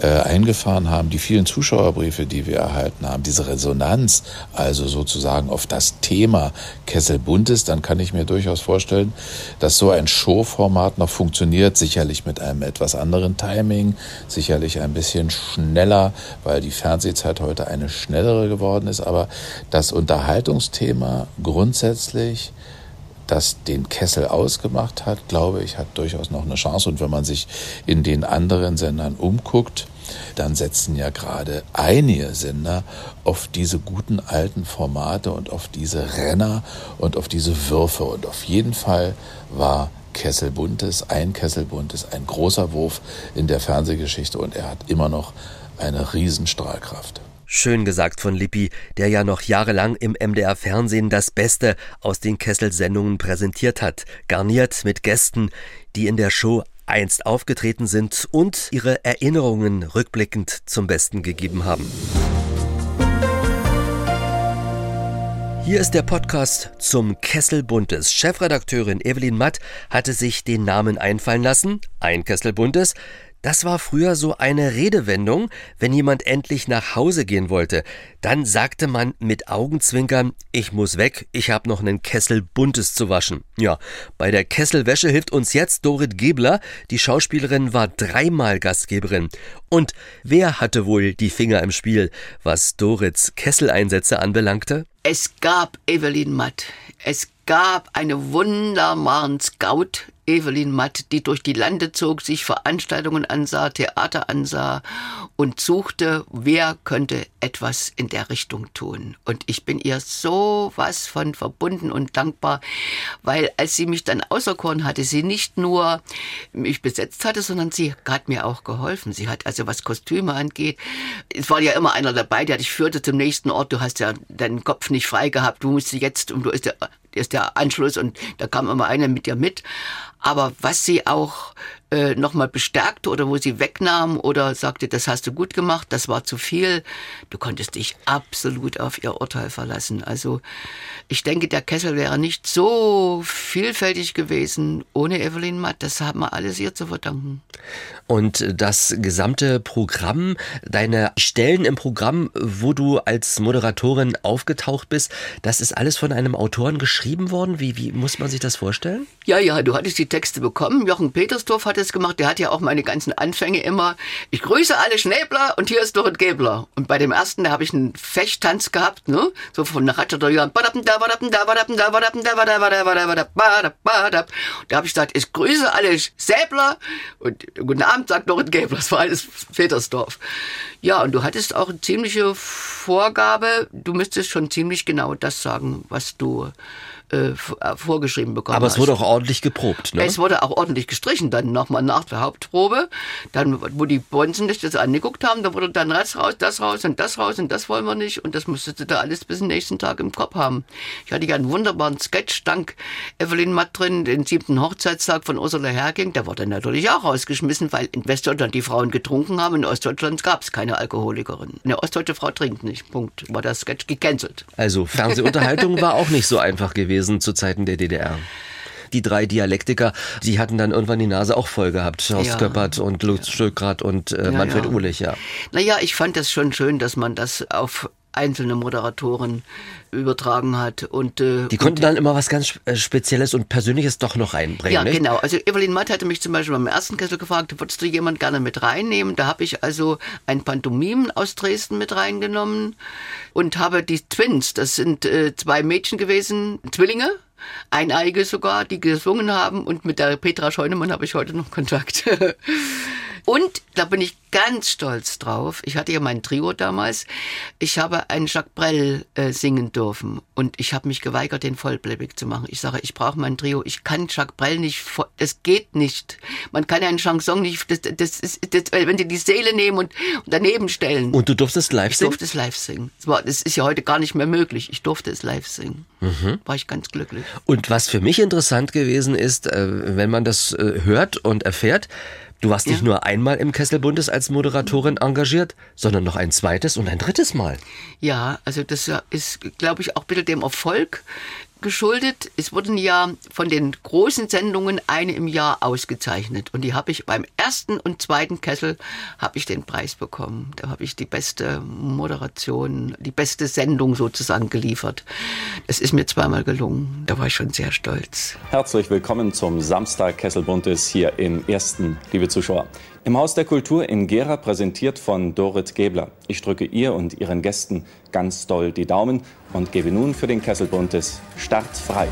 äh, 0.01 0.07
eingefahren 0.07 0.89
haben, 0.89 1.09
die 1.09 1.19
vielen 1.19 1.45
Zuschauerbriefe, 1.45 2.25
die 2.25 2.45
wir 2.45 2.57
erhalten 2.57 3.07
haben, 3.07 3.23
diese 3.23 3.47
Resonanz, 3.47 4.23
also 4.53 4.87
sozusagen 4.87 5.49
auf 5.49 5.67
das 5.67 5.99
Thema 5.99 6.51
Kesselbuntes, 6.85 7.65
dann 7.65 7.81
kann 7.81 7.99
ich 7.99 8.11
mir 8.11 8.25
durchaus 8.25 8.61
vorstellen, 8.61 9.13
dass 9.59 9.77
so 9.77 9.91
ein 9.91 10.07
Showformat 10.07 10.97
noch 10.97 11.09
funktioniert, 11.09 11.77
sicherlich 11.77 12.25
mit 12.25 12.39
einem 12.39 12.63
etwas 12.63 12.95
anderen 12.95 13.37
Timing, 13.37 13.95
sicherlich 14.27 14.81
ein 14.81 14.93
bisschen 14.93 15.29
schneller, 15.29 16.13
weil 16.43 16.61
die 16.61 16.71
Fernsehzeit 16.71 17.39
heute 17.39 17.67
eine 17.67 17.89
schnellere 17.89 18.49
geworden 18.49 18.87
ist, 18.87 19.01
aber 19.01 19.27
das 19.69 19.91
Unterhaltungsthema 19.91 21.27
grundsätzlich 21.43 22.53
das 23.31 23.63
den 23.63 23.87
Kessel 23.87 24.27
ausgemacht 24.27 25.05
hat, 25.05 25.29
glaube 25.29 25.63
ich, 25.63 25.77
hat 25.77 25.87
durchaus 25.93 26.31
noch 26.31 26.43
eine 26.43 26.55
Chance. 26.55 26.89
Und 26.89 26.99
wenn 26.99 27.09
man 27.09 27.23
sich 27.23 27.47
in 27.85 28.03
den 28.03 28.25
anderen 28.25 28.75
Sendern 28.75 29.15
umguckt, 29.15 29.87
dann 30.35 30.55
setzen 30.55 30.97
ja 30.97 31.09
gerade 31.11 31.63
einige 31.71 32.35
Sender 32.35 32.83
auf 33.23 33.47
diese 33.47 33.79
guten 33.79 34.19
alten 34.19 34.65
Formate 34.65 35.31
und 35.31 35.49
auf 35.49 35.69
diese 35.69 36.17
Renner 36.17 36.63
und 36.97 37.15
auf 37.15 37.29
diese 37.29 37.69
Würfe. 37.69 38.03
Und 38.03 38.25
auf 38.25 38.43
jeden 38.43 38.73
Fall 38.73 39.15
war 39.49 39.89
Kesselbuntes, 40.11 41.09
ein 41.09 41.31
Kesselbuntes, 41.31 42.11
ein 42.11 42.27
großer 42.27 42.73
Wurf 42.73 42.99
in 43.33 43.47
der 43.47 43.61
Fernsehgeschichte 43.61 44.37
und 44.37 44.57
er 44.57 44.69
hat 44.69 44.89
immer 44.89 45.07
noch 45.07 45.31
eine 45.77 46.13
Riesenstrahlkraft. 46.13 47.21
Schön 47.53 47.83
gesagt 47.83 48.21
von 48.21 48.33
Lippi, 48.33 48.69
der 48.95 49.09
ja 49.09 49.25
noch 49.25 49.41
jahrelang 49.41 49.97
im 49.97 50.15
MDR 50.17 50.55
Fernsehen 50.55 51.09
das 51.09 51.31
Beste 51.31 51.75
aus 51.99 52.21
den 52.21 52.37
Kesselsendungen 52.37 53.17
präsentiert 53.17 53.81
hat, 53.81 54.05
garniert 54.29 54.85
mit 54.85 55.03
Gästen, 55.03 55.49
die 55.97 56.07
in 56.07 56.15
der 56.15 56.29
Show 56.29 56.63
einst 56.85 57.25
aufgetreten 57.25 57.87
sind 57.87 58.25
und 58.31 58.69
ihre 58.71 59.03
Erinnerungen 59.03 59.83
rückblickend 59.83 60.59
zum 60.65 60.87
Besten 60.87 61.23
gegeben 61.23 61.65
haben. 61.65 61.91
Hier 65.65 65.81
ist 65.81 65.91
der 65.91 66.03
Podcast 66.03 66.71
zum 66.79 67.19
Kessel 67.19 67.63
Buntes. 67.63 68.13
Chefredakteurin 68.13 69.01
Evelyn 69.01 69.37
Matt 69.37 69.59
hatte 69.89 70.13
sich 70.13 70.45
den 70.45 70.63
Namen 70.63 70.97
einfallen 70.97 71.43
lassen, 71.43 71.81
ein 71.99 72.23
Kessel 72.23 72.53
Buntes. 72.53 72.93
Das 73.41 73.65
war 73.65 73.79
früher 73.79 74.15
so 74.15 74.37
eine 74.37 74.75
Redewendung, 74.75 75.49
wenn 75.79 75.93
jemand 75.93 76.27
endlich 76.27 76.67
nach 76.67 76.95
Hause 76.95 77.25
gehen 77.25 77.49
wollte. 77.49 77.83
Dann 78.21 78.45
sagte 78.45 78.87
man 78.87 79.15
mit 79.17 79.47
Augenzwinkern, 79.47 80.33
ich 80.51 80.71
muss 80.71 80.97
weg, 80.97 81.27
ich 81.31 81.49
habe 81.49 81.67
noch 81.67 81.79
einen 81.79 82.03
Kessel 82.03 82.43
Buntes 82.43 82.93
zu 82.93 83.09
waschen. 83.09 83.43
Ja, 83.57 83.79
bei 84.19 84.29
der 84.29 84.45
Kesselwäsche 84.45 85.09
hilft 85.09 85.31
uns 85.31 85.53
jetzt 85.53 85.85
Dorit 85.85 86.19
Gebler. 86.19 86.59
Die 86.91 86.99
Schauspielerin 86.99 87.73
war 87.73 87.87
dreimal 87.87 88.59
Gastgeberin. 88.59 89.29
Und 89.69 89.93
wer 90.23 90.59
hatte 90.59 90.85
wohl 90.85 91.15
die 91.15 91.31
Finger 91.31 91.63
im 91.63 91.71
Spiel, 91.71 92.11
was 92.43 92.75
Dorits 92.75 93.33
Kesseleinsätze 93.35 94.19
anbelangte? 94.19 94.85
Es 95.01 95.33
gab 95.41 95.79
Evelyn 95.87 96.31
Matt. 96.31 96.65
Es 97.03 97.27
gab 97.47 97.89
eine 97.93 98.31
wunderbaren 98.31 99.39
Scout, 99.39 100.05
Evelyn 100.31 100.71
Matt, 100.71 101.11
die 101.11 101.23
durch 101.23 101.43
die 101.43 101.53
Lande 101.53 101.91
zog, 101.91 102.21
sich 102.21 102.45
Veranstaltungen 102.45 103.25
ansah, 103.25 103.69
Theater 103.69 104.29
ansah 104.29 104.81
und 105.35 105.59
suchte, 105.59 106.25
wer 106.31 106.77
könnte 106.85 107.27
etwas 107.41 107.91
in 107.95 108.07
der 108.07 108.29
Richtung 108.29 108.73
tun. 108.73 109.17
Und 109.25 109.43
ich 109.47 109.65
bin 109.65 109.79
ihr 109.79 109.99
so 109.99 110.71
was 110.77 111.05
von 111.05 111.35
verbunden 111.35 111.91
und 111.91 112.15
dankbar, 112.15 112.61
weil 113.23 113.51
als 113.57 113.75
sie 113.75 113.85
mich 113.85 114.05
dann 114.05 114.23
auserkoren 114.29 114.85
hatte, 114.85 115.03
sie 115.03 115.23
nicht 115.23 115.57
nur 115.57 116.01
mich 116.53 116.81
besetzt 116.81 117.25
hatte, 117.25 117.41
sondern 117.41 117.71
sie 117.71 117.93
hat 118.07 118.29
mir 118.29 118.45
auch 118.45 118.63
geholfen. 118.63 119.11
Sie 119.11 119.27
hat 119.27 119.45
also 119.45 119.67
was 119.67 119.83
Kostüme 119.83 120.33
angeht, 120.33 120.77
es 121.33 121.49
war 121.49 121.59
ja 121.59 121.73
immer 121.73 121.93
einer 121.93 122.13
dabei, 122.13 122.45
der 122.45 122.57
dich 122.57 122.71
führte 122.71 123.01
zum 123.01 123.17
nächsten 123.17 123.51
Ort. 123.51 123.73
Du 123.73 123.81
hast 123.81 123.99
ja 123.99 124.13
deinen 124.29 124.63
Kopf 124.63 124.89
nicht 124.89 125.07
frei 125.07 125.29
gehabt. 125.29 125.63
Du 125.63 125.71
musst 125.71 125.91
jetzt, 125.91 126.31
und 126.31 126.43
du 126.43 126.51
ist 126.51 126.65
der, 126.65 126.75
ist 127.13 127.33
der 127.33 127.57
Anschluss 127.57 127.97
und 127.97 128.17
da 128.37 128.47
kam 128.47 128.69
immer 128.69 128.85
einer 128.85 129.07
mit 129.07 129.25
dir 129.25 129.35
mit. 129.35 129.63
Aber 130.21 130.53
was 130.61 130.85
sie 130.85 131.05
auch 131.07 131.53
äh, 131.91 132.15
nochmal 132.15 132.47
bestärkte 132.47 133.09
oder 133.09 133.27
wo 133.27 133.37
sie 133.37 133.59
wegnahm 133.59 134.19
oder 134.19 134.55
sagte, 134.55 134.87
das 134.87 135.07
hast 135.07 135.27
du 135.27 135.33
gut 135.33 135.53
gemacht, 135.53 135.87
das 135.89 136.07
war 136.07 136.23
zu 136.23 136.37
viel, 136.37 136.83
du 137.29 137.37
konntest 137.37 137.75
dich 137.75 137.97
absolut 138.05 138.79
auf 138.79 139.03
ihr 139.03 139.19
Urteil 139.19 139.49
verlassen. 139.49 140.03
Also 140.03 140.41
ich 141.07 141.23
denke, 141.23 141.49
der 141.49 141.61
Kessel 141.61 141.97
wäre 141.97 142.17
nicht 142.17 142.47
so 142.47 143.21
vielfältig 143.25 144.13
gewesen 144.13 144.85
ohne 144.93 145.21
Evelyn 145.21 145.59
Matt. 145.59 145.77
Das 145.79 145.99
haben 145.99 146.21
wir 146.21 146.33
alles 146.33 146.59
ihr 146.59 146.73
zu 146.73 146.87
verdanken. 146.87 147.41
Und 148.07 148.45
das 148.55 148.95
gesamte 148.97 149.59
Programm, 149.59 150.37
deine 150.63 151.11
Stellen 151.17 151.65
im 151.65 151.75
Programm, 151.75 152.29
wo 152.33 152.73
du 152.73 152.99
als 152.99 153.39
Moderatorin 153.39 154.17
aufgetaucht 154.23 154.89
bist, 154.89 155.11
das 155.41 155.61
ist 155.61 155.77
alles 155.77 155.97
von 155.97 156.11
einem 156.11 156.35
Autoren 156.35 156.77
geschrieben 156.77 157.31
worden? 157.31 157.59
Wie, 157.59 157.77
wie 157.77 157.91
muss 157.91 158.19
man 158.19 158.29
sich 158.29 158.39
das 158.39 158.55
vorstellen? 158.55 159.07
Ja, 159.25 159.39
ja, 159.39 159.61
du 159.61 159.75
hattest 159.75 159.97
die 159.97 160.07
Texte 160.07 160.41
bekommen. 160.41 160.87
Jochen 160.87 161.11
Petersdorf 161.11 161.65
hat 161.65 161.77
es 161.81 161.91
gemacht. 161.91 162.19
Der 162.19 162.27
hat 162.27 162.39
ja 162.39 162.49
auch 162.49 162.59
meine 162.59 162.83
ganzen 162.83 163.13
Anfänge 163.13 163.61
immer. 163.63 163.95
Ich 164.29 164.41
grüße 164.41 164.77
alle 164.77 164.97
Schnäbler 164.97 165.55
und 165.57 165.69
hier 165.69 165.81
ist 165.81 165.97
Dorit 165.97 166.17
Gebler. 166.17 166.67
Und 166.75 166.87
bei 166.87 166.97
dem 166.97 167.11
ersten, 167.11 167.43
da 167.43 167.51
habe 167.51 167.63
ich 167.63 167.73
einen 167.73 167.93
Fechttanz 167.95 168.71
gehabt, 168.71 169.07
ne? 169.07 169.31
So 169.53 169.65
von 169.65 169.87
Johann. 169.87 170.51
Da 170.53 170.99
habe 174.77 174.85
ich 174.85 174.93
gesagt, 174.93 175.17
ich 175.17 175.33
grüße 175.33 175.73
alle 175.73 175.97
Säbler 176.17 176.77
und 177.19 177.45
guten 177.55 177.81
Abend, 177.81 178.09
sagt 178.09 178.29
Dorit 178.29 178.51
Gebler. 178.51 178.77
Das 178.77 178.91
war 178.91 178.99
alles 178.99 179.27
Petersdorf. 179.55 180.19
Ja, 180.81 181.01
und 181.03 181.11
du 181.11 181.23
hattest 181.23 181.55
auch 181.55 181.69
eine 181.69 181.81
ziemliche 181.81 182.33
Vorgabe. 182.35 183.67
Du 183.71 183.93
müsstest 183.93 184.29
schon 184.29 184.49
ziemlich 184.49 184.85
genau 184.85 185.15
das 185.15 185.41
sagen, 185.41 185.85
was 185.89 186.17
du 186.17 186.51
äh, 187.11 187.33
vorgeschrieben 187.75 188.33
bekommen 188.33 188.55
Aber 188.55 188.67
es 188.67 188.73
hast. 188.73 188.79
wurde 188.79 188.93
auch 188.93 189.01
ordentlich 189.01 189.41
geprobt, 189.41 189.93
ne? 189.93 190.05
Es 190.05 190.17
wurde 190.17 190.43
auch 190.43 190.51
ordentlich 190.51 190.87
gestrichen, 190.87 191.29
dann 191.29 191.51
nochmal 191.51 191.81
nach 191.81 192.05
der 192.05 192.21
Hauptprobe. 192.21 192.89
Dann, 193.33 193.59
wo 193.77 193.85
die 193.85 193.99
Bonzen 193.99 194.47
sich 194.47 194.59
das 194.59 194.75
angeguckt 194.75 195.23
haben, 195.25 195.43
da 195.43 195.53
wurde 195.53 195.69
dann 195.69 195.89
das 195.89 196.15
raus, 196.15 196.35
das 196.37 196.61
raus 196.61 196.85
und 196.85 196.99
das 196.99 197.17
raus 197.17 197.37
und 197.39 197.51
das 197.51 197.67
wollen 197.67 197.85
wir 197.85 197.95
nicht. 197.95 198.23
Und 198.23 198.33
das 198.33 198.47
musstest 198.47 198.79
du 198.79 198.85
da 198.85 198.99
alles 198.99 199.25
bis 199.25 199.39
zum 199.39 199.47
nächsten 199.47 199.77
Tag 199.77 199.99
im 199.99 200.11
Kopf 200.11 200.35
haben. 200.35 200.63
Ich 201.05 201.11
hatte 201.11 201.25
ja 201.25 201.35
einen 201.35 201.49
wunderbaren 201.49 201.99
Sketch, 201.99 202.43
dank 202.45 202.75
Evelyn 203.19 203.51
Matt 203.51 203.77
drin, 203.77 204.05
den 204.05 204.25
siebten 204.25 204.61
Hochzeitstag 204.61 205.25
von 205.25 205.37
Ursula 205.37 205.67
Herking. 205.67 206.13
Der 206.13 206.25
wurde 206.25 206.47
natürlich 206.47 206.89
auch 206.89 207.03
rausgeschmissen, 207.03 207.73
weil 207.73 207.89
in 207.91 208.05
Westdeutschland 208.05 208.53
die 208.55 208.61
Frauen 208.61 208.89
getrunken 208.89 209.41
haben, 209.41 209.55
in 209.57 209.65
Ostdeutschland 209.65 210.23
gab 210.23 210.43
es 210.43 210.51
keine 210.51 210.77
Alkoholikerin. 210.77 211.59
Eine 211.65 211.83
ostdeutsche 211.83 212.15
Frau 212.15 212.31
trinkt 212.31 212.63
nicht. 212.63 212.89
Punkt. 212.89 213.25
War 213.27 213.41
der 213.41 213.53
Sketch 213.53 213.87
gecancelt. 213.87 214.45
Also 214.55 214.85
Fernsehunterhaltung 214.85 215.81
war 215.81 215.95
auch 215.95 216.09
nicht 216.09 216.27
so 216.27 216.37
einfach 216.37 216.73
gewesen 216.73 217.00
zu 217.03 217.33
Zeiten 217.33 217.65
der 217.65 217.77
DDR. 217.77 218.17
Die 218.93 219.01
drei 219.01 219.25
Dialektiker, 219.25 219.93
die 220.21 220.37
hatten 220.39 220.57
dann 220.57 220.71
irgendwann 220.71 220.99
die 220.99 221.07
Nase 221.07 221.37
auch 221.37 221.47
voll 221.47 221.71
gehabt. 221.71 222.09
Horst 222.09 222.31
Ja. 222.31 222.37
Köppert 222.37 222.77
und 222.77 223.03
Lutz 223.03 223.29
Stöckrad 223.29 223.81
und 223.81 224.11
äh, 224.11 224.25
Ja, 224.25 224.31
Manfred 224.31 224.65
ja. 224.65 224.69
Uhlich, 224.71 224.99
ja. 224.99 225.13
Naja, 225.53 225.77
ich 225.81 225.95
fand 225.95 226.17
das 226.17 226.29
schon 226.29 226.51
schön, 226.51 226.77
dass 226.77 226.97
man 226.97 227.15
das 227.15 227.49
auf 227.49 227.89
einzelne 228.13 228.55
Moderatoren 228.55 229.43
übertragen 229.91 230.57
hat. 230.57 230.83
Und, 230.83 231.19
äh, 231.21 231.47
Die 231.47 231.57
konnten 231.57 231.81
dann 231.81 231.95
immer 231.97 232.15
was 232.15 232.29
ganz 232.29 232.59
äh, 232.65 232.75
Spezielles 232.75 233.33
und 233.33 233.49
Persönliches 233.49 233.97
doch 233.97 234.15
noch 234.15 234.33
reinbringen, 234.33 234.73
Ja, 234.73 234.83
nicht? 234.83 234.97
genau. 234.97 235.17
Also 235.17 235.37
Evelyn 235.37 235.73
Matt 235.73 235.89
hatte 235.89 236.05
mich 236.05 236.21
zum 236.21 236.31
Beispiel 236.33 236.53
beim 236.53 236.67
ersten 236.67 236.97
Kessel 236.97 237.17
gefragt, 237.17 237.59
würdest 237.59 237.81
du 237.81 237.85
jemand 237.85 238.19
gerne 238.19 238.39
mit 238.39 238.61
reinnehmen? 238.61 239.15
Da 239.15 239.25
habe 239.27 239.43
ich 239.43 239.63
also 239.63 239.97
ein 240.27 240.43
Pantomim 240.43 241.11
aus 241.13 241.35
Dresden 241.35 241.77
mit 241.77 241.93
reingenommen 241.95 242.75
und 243.33 243.57
habe 243.57 243.83
die 243.83 243.99
Twins, 244.01 244.53
das 244.53 244.75
sind 244.75 245.05
äh, 245.05 245.35
zwei 245.35 245.63
Mädchen 245.63 245.97
gewesen, 245.97 246.59
Zwillinge, 246.71 247.09
eineige 247.69 248.23
sogar, 248.23 248.65
die 248.65 248.79
gesungen 248.79 249.31
haben 249.31 249.65
und 249.65 249.83
mit 249.83 249.99
der 249.99 250.15
Petra 250.17 250.51
Scheunemann 250.51 250.91
habe 250.91 251.05
ich 251.05 251.15
heute 251.15 251.35
noch 251.35 251.49
Kontakt. 251.51 252.03
Und 253.31 253.61
da 253.75 253.85
bin 253.85 254.01
ich 254.01 254.17
ganz 254.31 254.67
stolz 254.69 255.17
drauf. 255.17 255.61
Ich 255.63 255.77
hatte 255.77 255.93
ja 255.93 256.01
mein 256.01 256.21
Trio 256.21 256.51
damals. 256.51 257.05
Ich 257.59 257.79
habe 257.79 258.09
einen 258.09 258.25
Jacques 258.25 258.51
Brel 258.53 259.05
äh, 259.15 259.31
singen 259.31 259.71
dürfen 259.71 260.19
und 260.35 260.59
ich 260.59 260.73
habe 260.73 260.89
mich 260.89 260.99
geweigert, 260.99 261.43
den 261.43 261.55
Vollplayback 261.55 262.19
zu 262.19 262.25
machen. 262.25 262.47
Ich 262.49 262.59
sage, 262.59 262.79
ich 262.81 262.93
brauche 262.93 263.17
mein 263.17 263.37
Trio. 263.37 263.63
Ich 263.63 263.85
kann 263.85 264.07
Jacques 264.09 264.35
Brel 264.35 264.59
nicht. 264.59 264.83
Das 265.15 265.43
geht 265.43 265.77
nicht. 265.77 266.17
Man 266.51 266.67
kann 266.67 266.83
einen 266.83 266.97
Chanson 266.97 267.41
nicht. 267.41 267.71
Das, 267.71 267.79
das 267.95 268.19
ist, 268.19 268.53
das, 268.53 268.63
wenn 268.73 268.97
die 268.97 269.07
die 269.07 269.15
Seele 269.15 269.55
nehmen 269.55 269.77
und, 269.77 269.93
und 270.25 270.33
daneben 270.33 270.67
stellen. 270.67 271.13
Und 271.13 271.29
du 271.29 271.33
durftest 271.33 271.71
live 271.71 271.91
ich 271.91 271.99
singen? 271.99 272.09
durfte 272.09 272.25
es 272.25 272.33
live 272.33 272.57
singen. 272.57 272.91
Das, 272.97 273.07
war, 273.07 273.21
das 273.21 273.41
ist 273.41 273.55
ja 273.55 273.63
heute 273.63 273.81
gar 273.81 273.99
nicht 273.99 274.13
mehr 274.13 274.27
möglich. 274.27 274.71
Ich 274.73 274.81
durfte 274.81 275.09
es 275.09 275.23
live 275.23 275.47
singen. 275.47 275.85
Mhm. 276.01 276.41
War 276.43 276.55
ich 276.55 276.67
ganz 276.67 276.89
glücklich. 276.89 277.23
Und 277.45 277.69
was 277.69 277.87
für 277.87 278.01
mich 278.01 278.19
interessant 278.19 278.73
gewesen 278.73 279.15
ist, 279.15 279.47
äh, 279.47 279.95
wenn 279.95 280.09
man 280.09 280.25
das 280.25 280.51
äh, 280.51 280.81
hört 280.83 281.15
und 281.15 281.43
erfährt, 281.43 281.87
du 282.41 282.49
warst 282.49 282.67
nicht 282.67 282.83
nur 282.83 283.05
einmal 283.05 283.37
im 283.37 283.51
Kesselbundes 283.51 284.09
als 284.09 284.29
Moderatorin 284.29 284.97
engagiert, 284.97 285.55
sondern 285.75 286.03
noch 286.03 286.15
ein 286.15 286.31
zweites 286.31 286.77
und 286.77 286.89
ein 286.89 286.97
drittes 286.97 287.33
Mal. 287.33 287.57
Ja, 287.99 288.39
also 288.45 288.63
das 288.63 288.91
ist, 289.09 289.57
glaube 289.57 289.81
ich, 289.81 289.95
auch 289.95 290.03
bitte 290.03 290.23
dem 290.23 290.41
Erfolg 290.41 291.03
geschuldet. 291.61 292.31
Es 292.37 292.51
wurden 292.51 292.77
ja 292.77 293.11
von 293.31 293.49
den 293.49 293.75
großen 293.83 294.27
Sendungen 294.27 294.81
eine 294.87 295.13
im 295.13 295.27
Jahr 295.27 295.57
ausgezeichnet. 295.61 296.49
Und 296.53 296.61
die 296.61 296.73
habe 296.73 296.91
ich 296.91 297.05
beim 297.05 297.25
ersten 297.37 297.79
und 297.79 298.01
zweiten 298.01 298.41
Kessel 298.41 298.77
habe 299.17 299.37
ich 299.37 299.45
den 299.45 299.63
Preis 299.63 299.95
bekommen. 299.95 300.51
Da 300.55 300.69
habe 300.69 300.83
ich 300.83 300.95
die 300.95 301.05
beste 301.05 301.61
Moderation, 301.61 302.95
die 302.99 303.11
beste 303.11 303.47
Sendung 303.47 303.95
sozusagen 303.95 304.49
geliefert. 304.49 305.03
Es 305.67 305.79
ist 305.79 305.93
mir 305.93 306.05
zweimal 306.05 306.43
gelungen. 306.43 307.03
Da 307.05 307.17
war 307.17 307.27
ich 307.27 307.35
schon 307.35 307.51
sehr 307.51 307.71
stolz. 307.71 308.35
Herzlich 308.49 308.89
willkommen 308.89 309.33
zum 309.33 309.61
Samstag 309.61 310.17
Kesselbuntes 310.17 310.87
hier 310.87 311.17
im 311.19 311.47
ersten, 311.47 311.97
liebe 312.11 312.27
Zuschauer. 312.27 312.67
Im 313.03 313.17
Haus 313.17 313.33
der 313.33 313.45
Kultur 313.45 313.89
in 313.89 314.05
Gera 314.05 314.37
präsentiert 314.37 314.99
von 314.99 315.33
Dorit 315.33 315.73
Gebler. 315.73 316.11
Ich 316.27 316.43
drücke 316.43 316.65
ihr 316.65 316.93
und 316.93 317.19
ihren 317.19 317.41
Gästen 317.41 317.83
ganz 318.11 318.45
doll 318.45 318.71
die 318.71 318.85
Daumen 318.85 319.23
und 319.53 319.71
gebe 319.71 319.91
nun 319.91 320.13
für 320.13 320.27
den 320.27 320.39
Kesselbuntes 320.39 321.19
Start 321.35 321.75
frei. 321.75 322.07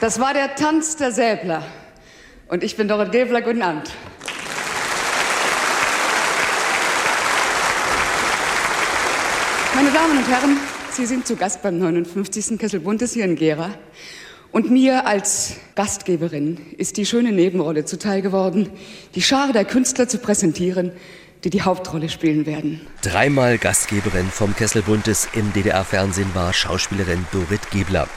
Das 0.00 0.20
war 0.20 0.34
der 0.34 0.54
Tanz 0.54 0.94
der 0.94 1.10
Säbler. 1.10 1.64
Und 2.46 2.62
ich 2.62 2.76
bin 2.76 2.86
Dorit 2.86 3.10
Gebler. 3.10 3.42
Guten 3.42 3.62
Abend. 3.62 3.90
Meine 9.74 9.90
Damen 9.90 10.16
und 10.16 10.28
Herren, 10.28 10.56
Sie 10.96 11.04
sind 11.04 11.26
zu 11.26 11.36
Gast 11.36 11.60
beim 11.60 11.78
59. 11.78 12.58
Kessel 12.58 12.80
Buntes 12.80 13.12
hier 13.12 13.26
in 13.26 13.36
Gera. 13.36 13.74
Und 14.50 14.70
mir 14.70 15.06
als 15.06 15.56
Gastgeberin 15.74 16.56
ist 16.78 16.96
die 16.96 17.04
schöne 17.04 17.32
Nebenrolle 17.32 17.84
zuteil 17.84 18.22
geworden, 18.22 18.70
die 19.14 19.20
Schar 19.20 19.52
der 19.52 19.66
Künstler 19.66 20.08
zu 20.08 20.16
präsentieren, 20.16 20.92
die 21.44 21.50
die 21.50 21.60
Hauptrolle 21.60 22.08
spielen 22.08 22.46
werden. 22.46 22.80
Dreimal 23.02 23.58
Gastgeberin 23.58 24.30
vom 24.30 24.56
Kesselbundes 24.56 25.28
im 25.34 25.52
DDR-Fernsehen 25.52 26.34
war 26.34 26.54
Schauspielerin 26.54 27.26
Dorit 27.30 27.70
Gebler. 27.70 28.08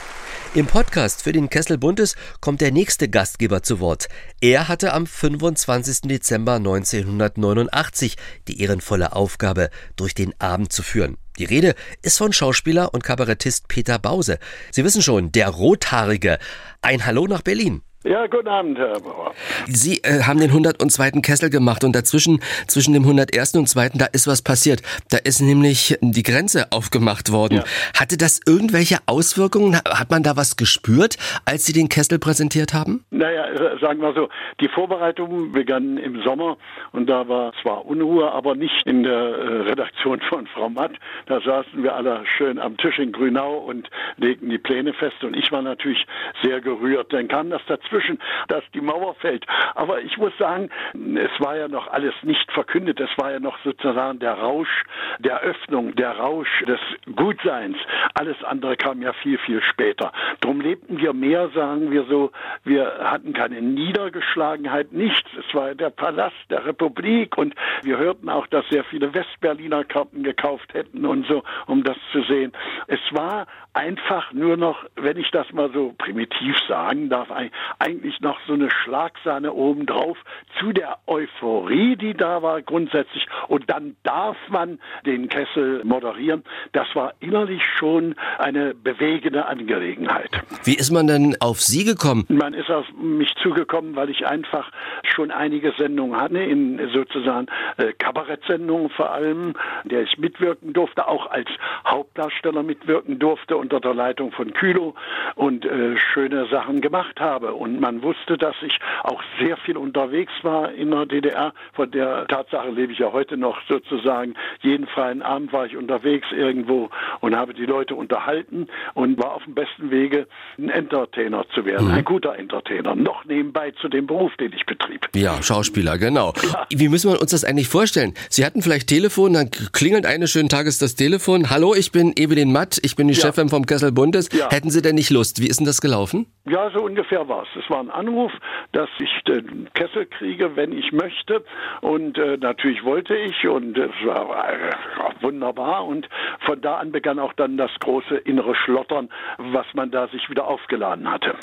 Im 0.54 0.66
Podcast 0.66 1.22
für 1.22 1.32
den 1.32 1.50
Kessel 1.50 1.76
Buntes 1.76 2.16
kommt 2.40 2.62
der 2.62 2.72
nächste 2.72 3.10
Gastgeber 3.10 3.62
zu 3.62 3.78
Wort. 3.78 4.08
Er 4.40 4.68
hatte 4.68 4.94
am 4.94 5.06
25. 5.06 6.08
Dezember 6.08 6.54
1989 6.54 8.16
die 8.48 8.62
ehrenvolle 8.62 9.12
Aufgabe, 9.12 9.68
durch 9.96 10.14
den 10.14 10.34
Abend 10.40 10.72
zu 10.72 10.82
führen. 10.82 11.18
Die 11.40 11.46
Rede 11.46 11.74
ist 12.02 12.18
von 12.18 12.34
Schauspieler 12.34 12.92
und 12.92 13.02
Kabarettist 13.02 13.66
Peter 13.66 13.98
Bause. 13.98 14.38
Sie 14.72 14.84
wissen 14.84 15.00
schon, 15.00 15.32
der 15.32 15.48
Rothaarige. 15.48 16.38
Ein 16.82 17.06
Hallo 17.06 17.26
nach 17.26 17.40
Berlin. 17.40 17.80
Ja, 18.02 18.26
guten 18.28 18.48
Abend, 18.48 18.78
Herr 18.78 18.98
Bauer. 18.98 19.34
Sie 19.66 19.98
äh, 20.04 20.22
haben 20.22 20.40
den 20.40 20.48
102. 20.48 21.20
Kessel 21.20 21.50
gemacht 21.50 21.84
und 21.84 21.94
dazwischen, 21.94 22.40
zwischen 22.66 22.94
dem 22.94 23.02
101. 23.02 23.56
und 23.56 23.68
2. 23.68 23.90
da 23.94 24.06
ist 24.06 24.26
was 24.26 24.40
passiert. 24.40 24.80
Da 25.10 25.18
ist 25.18 25.42
nämlich 25.42 25.98
die 26.00 26.22
Grenze 26.22 26.68
aufgemacht 26.72 27.30
worden. 27.30 27.62
Hatte 27.94 28.16
das 28.16 28.40
irgendwelche 28.46 28.96
Auswirkungen? 29.04 29.76
Hat 29.76 30.10
man 30.10 30.22
da 30.22 30.34
was 30.38 30.56
gespürt, 30.56 31.18
als 31.44 31.66
Sie 31.66 31.74
den 31.74 31.90
Kessel 31.90 32.18
präsentiert 32.18 32.72
haben? 32.72 33.04
Naja, 33.10 33.44
äh, 33.50 33.78
sagen 33.80 34.00
wir 34.00 34.14
so, 34.14 34.30
die 34.62 34.68
Vorbereitungen 34.68 35.52
begannen 35.52 35.98
im 35.98 36.22
Sommer 36.22 36.56
und 36.92 37.06
da 37.06 37.28
war 37.28 37.52
zwar 37.60 37.84
Unruhe, 37.84 38.32
aber 38.32 38.54
nicht 38.54 38.86
in 38.86 39.02
der 39.02 39.12
äh, 39.12 39.60
Redaktion 39.68 40.22
von 40.22 40.46
Frau 40.46 40.70
Matt. 40.70 40.92
Da 41.26 41.42
saßen 41.42 41.82
wir 41.82 41.94
alle 41.94 42.22
schön 42.38 42.58
am 42.58 42.78
Tisch 42.78 42.98
in 42.98 43.12
Grünau 43.12 43.58
und 43.58 43.90
legten 44.16 44.48
die 44.48 44.56
Pläne 44.56 44.94
fest 44.94 45.22
und 45.22 45.36
ich 45.36 45.52
war 45.52 45.60
natürlich 45.60 46.06
sehr 46.42 46.62
gerührt. 46.62 47.12
Dann 47.12 47.28
kam 47.28 47.50
das 47.50 47.60
dazwischen, 47.90 48.18
dass 48.48 48.62
die 48.74 48.80
Mauer 48.80 49.14
fällt. 49.14 49.44
Aber 49.74 50.00
ich 50.00 50.16
muss 50.16 50.36
sagen, 50.38 50.70
es 50.94 51.40
war 51.40 51.56
ja 51.56 51.68
noch 51.68 51.88
alles 51.88 52.14
nicht 52.22 52.50
verkündet. 52.52 53.00
Es 53.00 53.10
war 53.16 53.32
ja 53.32 53.40
noch 53.40 53.58
sozusagen 53.64 54.18
der 54.18 54.34
Rausch 54.34 54.84
der 55.18 55.40
Öffnung, 55.40 55.94
der 55.96 56.16
Rausch 56.16 56.62
des 56.66 56.80
Gutseins. 57.14 57.76
Alles 58.14 58.42
andere 58.44 58.76
kam 58.76 59.02
ja 59.02 59.12
viel, 59.12 59.38
viel 59.38 59.62
später. 59.62 60.12
Drum 60.40 60.60
lebten 60.60 60.98
wir 60.98 61.12
mehr, 61.12 61.48
sagen 61.50 61.90
wir 61.90 62.04
so, 62.04 62.30
wir 62.64 62.98
hatten 63.02 63.32
keine 63.32 63.60
Niedergeschlagenheit, 63.60 64.92
nichts. 64.92 65.28
Es 65.38 65.54
war 65.54 65.74
der 65.74 65.90
Palast 65.90 66.36
der 66.50 66.64
Republik 66.64 67.36
und 67.36 67.54
wir 67.82 67.98
hörten 67.98 68.28
auch, 68.28 68.46
dass 68.46 68.68
sehr 68.68 68.84
viele 68.84 69.12
Westberliner 69.14 69.84
Karten 69.84 70.22
gekauft 70.22 70.74
hätten 70.74 71.04
und 71.06 71.26
so, 71.26 71.42
um 71.66 71.82
das 71.84 71.96
zu 72.12 72.22
sehen. 72.22 72.52
Es 72.86 73.00
war 73.12 73.46
einfach 73.72 74.32
nur 74.32 74.56
noch, 74.56 74.84
wenn 74.96 75.16
ich 75.16 75.30
das 75.30 75.50
mal 75.52 75.70
so 75.72 75.94
primitiv 75.96 76.56
sagen 76.68 77.08
darf, 77.08 77.28
eigentlich 77.78 78.20
noch 78.20 78.38
so 78.46 78.54
eine 78.54 78.70
Schlagsahne 78.70 79.52
obendrauf 79.52 80.18
zu 80.58 80.72
der 80.72 80.98
Euphorie, 81.06 81.96
die 81.96 82.14
da 82.14 82.42
war 82.42 82.62
grundsätzlich. 82.62 83.26
Und 83.48 83.70
dann 83.70 83.96
darf 84.02 84.36
man 84.48 84.80
den 85.06 85.28
Kessel 85.28 85.84
moderieren. 85.84 86.42
Das 86.72 86.88
war 86.94 87.14
innerlich 87.20 87.62
schon 87.78 88.16
eine 88.38 88.74
bewegende 88.74 89.46
Angelegenheit. 89.46 90.30
Wie 90.64 90.74
ist 90.74 90.90
man 90.90 91.06
denn 91.06 91.36
auf 91.40 91.60
Sie 91.60 91.84
gekommen? 91.84 92.24
Man 92.28 92.54
ist 92.54 92.70
auf 92.70 92.86
mich 93.00 93.32
zugekommen, 93.42 93.94
weil 93.94 94.10
ich 94.10 94.26
einfach 94.26 94.70
schon 95.04 95.30
einige 95.30 95.72
Sendungen 95.78 96.20
hatte, 96.20 96.38
in 96.38 96.80
sozusagen 96.92 97.46
äh, 97.76 97.92
Kabarettsendungen 97.92 98.90
vor 98.90 99.10
allem, 99.10 99.54
in 99.84 99.90
der 99.90 100.02
ich 100.02 100.18
mitwirken 100.18 100.72
durfte, 100.72 101.06
auch 101.06 101.30
als 101.30 101.48
Hauptdarsteller 101.86 102.62
mitwirken 102.62 103.18
durfte 103.18 103.59
unter 103.60 103.78
der 103.80 103.94
Leitung 103.94 104.32
von 104.32 104.52
Kühlo 104.52 104.94
und 105.36 105.64
äh, 105.64 105.96
schöne 106.12 106.46
Sachen 106.48 106.80
gemacht 106.80 107.20
habe. 107.20 107.54
Und 107.54 107.80
man 107.80 108.02
wusste, 108.02 108.36
dass 108.36 108.56
ich 108.62 108.78
auch 109.04 109.22
sehr 109.38 109.56
viel 109.58 109.76
unterwegs 109.76 110.32
war 110.42 110.72
in 110.72 110.90
der 110.90 111.06
DDR. 111.06 111.52
Von 111.74 111.90
der 111.90 112.26
Tatsache 112.26 112.70
lebe 112.70 112.92
ich 112.92 112.98
ja 112.98 113.12
heute 113.12 113.36
noch 113.36 113.58
sozusagen. 113.68 114.34
Jeden 114.62 114.86
freien 114.86 115.22
Abend 115.22 115.52
war 115.52 115.66
ich 115.66 115.76
unterwegs 115.76 116.26
irgendwo 116.32 116.90
und 117.20 117.36
habe 117.36 117.54
die 117.54 117.66
Leute 117.66 117.94
unterhalten 117.94 118.66
und 118.94 119.18
war 119.18 119.34
auf 119.34 119.44
dem 119.44 119.54
besten 119.54 119.90
Wege, 119.90 120.26
ein 120.58 120.70
Entertainer 120.70 121.44
zu 121.54 121.64
werden. 121.64 121.88
Mhm. 121.88 121.94
Ein 121.94 122.04
guter 122.04 122.36
Entertainer. 122.38 122.94
Noch 122.94 123.24
nebenbei 123.26 123.72
zu 123.72 123.88
dem 123.88 124.06
Beruf, 124.06 124.34
den 124.36 124.52
ich 124.52 124.64
betrieb. 124.66 125.08
Ja, 125.14 125.42
Schauspieler, 125.42 125.98
genau. 125.98 126.32
Wie 126.70 126.88
müssen 126.88 127.12
wir 127.12 127.20
uns 127.20 127.30
das 127.32 127.44
eigentlich 127.44 127.68
vorstellen? 127.68 128.14
Sie 128.30 128.44
hatten 128.44 128.62
vielleicht 128.62 128.88
Telefon, 128.88 129.34
dann 129.34 129.50
klingelt 129.72 130.06
eines 130.06 130.30
schönen 130.30 130.48
Tages 130.48 130.78
das 130.78 130.94
Telefon. 130.94 131.50
Hallo, 131.50 131.74
ich 131.74 131.92
bin 131.92 132.12
Evelyn 132.16 132.52
Matt, 132.52 132.78
ich 132.82 132.96
bin 132.96 133.08
die 133.08 133.14
Ja. 133.14 133.20
Chefin 133.26 133.49
vom 133.50 133.66
Kessel 133.66 133.92
Bundes. 133.92 134.28
Ja. 134.32 134.50
Hätten 134.50 134.70
Sie 134.70 134.82
denn 134.82 134.94
nicht 134.94 135.10
Lust? 135.10 135.40
Wie 135.42 135.48
ist 135.48 135.60
denn 135.60 135.66
das 135.66 135.80
gelaufen? 135.80 136.26
Ja, 136.48 136.70
so 136.74 136.82
ungefähr 136.82 137.28
war 137.28 137.42
es. 137.42 137.48
Es 137.62 137.68
war 137.70 137.80
ein 137.80 137.90
Anruf, 137.90 138.32
dass 138.72 138.88
ich 138.98 139.10
den 139.26 139.68
Kessel 139.74 140.06
kriege, 140.06 140.56
wenn 140.56 140.72
ich 140.72 140.92
möchte. 140.92 141.44
Und 141.80 142.18
äh, 142.18 142.36
natürlich 142.36 142.84
wollte 142.84 143.14
ich 143.14 143.46
und 143.46 143.76
es 143.76 143.90
war 144.04 144.48
äh, 144.48 145.22
wunderbar. 145.22 145.86
Und 145.86 146.08
von 146.46 146.60
da 146.60 146.78
an 146.78 146.92
begann 146.92 147.18
auch 147.18 147.32
dann 147.34 147.56
das 147.56 147.70
große 147.80 148.16
innere 148.16 148.54
Schlottern, 148.54 149.08
was 149.38 149.66
man 149.74 149.90
da 149.90 150.08
sich 150.08 150.28
wieder 150.30 150.46
aufgeladen 150.46 151.10
hatte. 151.10 151.34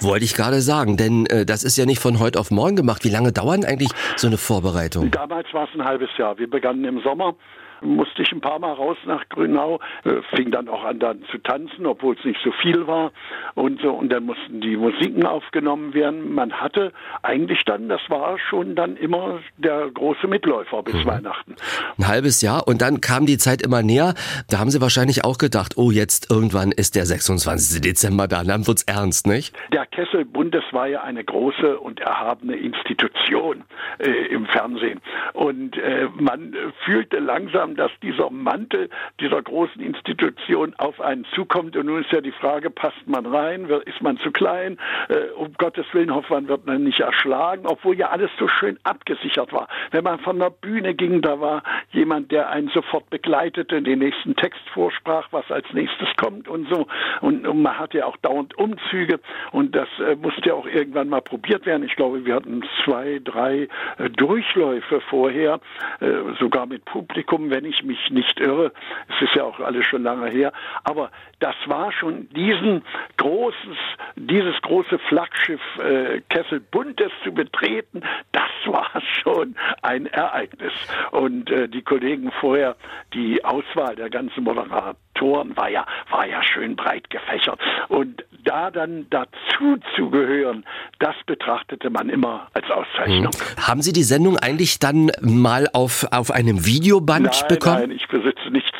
Wollte 0.00 0.24
ich 0.24 0.34
gerade 0.34 0.60
sagen, 0.60 0.96
denn 0.96 1.26
äh, 1.26 1.44
das 1.44 1.64
ist 1.64 1.76
ja 1.76 1.86
nicht 1.86 2.00
von 2.00 2.18
heute 2.18 2.38
auf 2.40 2.50
morgen 2.50 2.76
gemacht. 2.76 3.04
Wie 3.04 3.10
lange 3.10 3.32
dauert 3.32 3.58
denn 3.58 3.64
eigentlich 3.64 3.90
so 4.16 4.26
eine 4.26 4.38
Vorbereitung? 4.38 5.10
Damals 5.10 5.52
war 5.52 5.68
es 5.68 5.74
ein 5.78 5.84
halbes 5.84 6.10
Jahr. 6.18 6.38
Wir 6.38 6.48
begannen 6.48 6.84
im 6.84 7.00
Sommer. 7.02 7.34
Musste 7.80 8.22
ich 8.22 8.32
ein 8.32 8.40
paar 8.40 8.58
Mal 8.58 8.72
raus 8.72 8.96
nach 9.06 9.28
Grünau, 9.28 9.80
äh, 10.04 10.22
fing 10.34 10.50
dann 10.50 10.68
auch 10.68 10.84
an 10.84 10.98
dann 10.98 11.22
zu 11.30 11.38
tanzen, 11.38 11.86
obwohl 11.86 12.16
es 12.18 12.24
nicht 12.24 12.40
so 12.44 12.52
viel 12.62 12.86
war 12.86 13.12
und 13.54 13.80
so 13.80 13.92
und 13.92 14.10
dann 14.10 14.24
mussten 14.24 14.60
die 14.60 14.76
Musiken 14.76 15.26
aufgenommen 15.26 15.94
werden. 15.94 16.34
Man 16.34 16.52
hatte 16.52 16.92
eigentlich 17.22 17.64
dann, 17.64 17.88
das 17.88 18.00
war 18.08 18.38
schon 18.38 18.74
dann 18.74 18.96
immer 18.96 19.40
der 19.56 19.90
große 19.90 20.26
Mitläufer 20.26 20.82
bis 20.82 21.04
Weihnachten. 21.04 21.56
Ein 21.98 22.08
halbes 22.08 22.42
Jahr 22.42 22.66
und 22.66 22.82
dann 22.82 23.00
kam 23.00 23.26
die 23.26 23.38
Zeit 23.38 23.62
immer 23.62 23.82
näher. 23.82 24.14
Da 24.50 24.58
haben 24.58 24.70
Sie 24.70 24.80
wahrscheinlich 24.80 25.24
auch 25.24 25.38
gedacht, 25.38 25.74
oh, 25.76 25.90
jetzt 25.90 26.30
irgendwann 26.30 26.72
ist 26.72 26.94
der 26.94 27.06
26. 27.06 27.80
Dezember 27.80 28.28
da, 28.28 28.44
dann 28.44 28.66
wird's 28.66 28.82
ernst, 28.84 29.26
nicht? 29.26 29.54
Der 29.72 29.86
Kessel 29.86 30.24
Bundes 30.24 30.64
war 30.72 30.86
ja 30.86 31.02
eine 31.02 31.24
große 31.24 31.78
und 31.78 32.00
erhabene 32.00 32.56
Institution 32.56 33.64
äh, 33.98 34.10
im 34.26 34.46
Fernsehen. 34.46 35.00
Und 35.32 35.76
äh, 35.78 36.08
man 36.14 36.54
fühlte 36.84 37.18
langsam, 37.18 37.65
dass 37.74 37.90
dieser 38.02 38.30
Mantel 38.30 38.88
dieser 39.20 39.42
großen 39.42 39.80
Institution 39.80 40.74
auf 40.78 41.00
einen 41.00 41.24
zukommt. 41.34 41.76
Und 41.76 41.86
nun 41.86 42.02
ist 42.02 42.12
ja 42.12 42.20
die 42.20 42.32
Frage, 42.32 42.70
passt 42.70 43.06
man 43.06 43.26
rein? 43.26 43.68
Ist 43.86 44.00
man 44.00 44.18
zu 44.18 44.30
klein? 44.30 44.78
Äh, 45.08 45.30
um 45.36 45.52
Gottes 45.58 45.86
Willen 45.92 46.14
hofft 46.14 46.30
man, 46.30 46.48
wird 46.48 46.66
man 46.66 46.84
nicht 46.84 47.00
erschlagen, 47.00 47.66
obwohl 47.66 47.96
ja 47.96 48.10
alles 48.10 48.30
so 48.38 48.48
schön 48.48 48.78
abgesichert 48.84 49.52
war. 49.52 49.68
Wenn 49.90 50.04
man 50.04 50.18
von 50.20 50.38
der 50.38 50.50
Bühne 50.50 50.94
ging, 50.94 51.22
da 51.22 51.40
war 51.40 51.62
jemand, 51.92 52.30
der 52.32 52.50
einen 52.50 52.68
sofort 52.68 53.08
begleitete, 53.10 53.82
den 53.82 53.98
nächsten 53.98 54.36
Text 54.36 54.60
vorsprach, 54.72 55.28
was 55.30 55.50
als 55.50 55.66
nächstes 55.72 56.08
kommt 56.16 56.48
und 56.48 56.68
so. 56.68 56.86
Und, 57.20 57.46
und 57.46 57.62
man 57.62 57.78
hatte 57.78 57.98
ja 57.98 58.06
auch 58.06 58.16
dauernd 58.18 58.56
Umzüge 58.58 59.20
und 59.52 59.74
das 59.74 59.88
äh, 59.98 60.16
musste 60.16 60.48
ja 60.48 60.54
auch 60.54 60.66
irgendwann 60.66 61.08
mal 61.08 61.22
probiert 61.22 61.66
werden. 61.66 61.84
Ich 61.84 61.96
glaube, 61.96 62.24
wir 62.24 62.34
hatten 62.34 62.62
zwei, 62.84 63.20
drei 63.22 63.68
äh, 63.98 64.10
Durchläufe 64.10 65.00
vorher, 65.02 65.60
äh, 66.00 66.06
sogar 66.38 66.66
mit 66.66 66.84
Publikum, 66.84 67.50
wenn 67.56 67.64
ich 67.64 67.82
mich 67.82 68.10
nicht 68.10 68.38
irre. 68.38 68.72
Es 69.08 69.22
ist 69.22 69.34
ja 69.34 69.44
auch 69.44 69.58
alles 69.60 69.86
schon 69.86 70.02
lange 70.02 70.28
her. 70.28 70.52
Aber 70.84 71.10
das 71.38 71.54
war 71.64 71.90
schon 71.90 72.28
diesen 72.30 72.82
großes, 73.16 73.78
dieses 74.16 74.60
große 74.60 74.98
Flaggschiff 75.08 75.60
äh, 75.78 76.20
Kessel 76.28 76.60
Buntes 76.60 77.10
zu 77.24 77.32
betreten, 77.32 78.02
das 78.32 78.50
war 78.66 78.90
schon 79.22 79.56
ein 79.80 80.04
Ereignis. 80.04 80.72
Und 81.12 81.50
äh, 81.50 81.66
die 81.68 81.82
Kollegen 81.82 82.30
vorher, 82.40 82.76
die 83.14 83.42
Auswahl 83.42 83.96
der 83.96 84.10
ganzen 84.10 84.44
Moderatoren 85.20 85.56
war 85.56 85.68
ja, 85.68 85.86
war 86.10 86.26
ja 86.26 86.42
schön 86.42 86.76
breit 86.76 87.08
gefächert. 87.10 87.58
Und 87.88 88.24
da 88.44 88.70
dann 88.70 89.06
dazu 89.10 89.76
zu 89.96 90.10
gehören, 90.10 90.64
das 90.98 91.14
betrachtete 91.26 91.90
man 91.90 92.08
immer 92.08 92.48
als 92.54 92.70
Auszeichnung. 92.70 93.32
Haben 93.60 93.82
Sie 93.82 93.92
die 93.92 94.02
Sendung 94.02 94.38
eigentlich 94.38 94.78
dann 94.78 95.10
mal 95.20 95.68
auf, 95.72 96.06
auf 96.12 96.30
einem 96.30 96.64
Videoband 96.64 97.26
nein, 97.26 97.48
bekommen? 97.48 97.80
nein, 97.80 97.90
ich 97.90 98.06
besitze 98.08 98.50
nichts. 98.50 98.70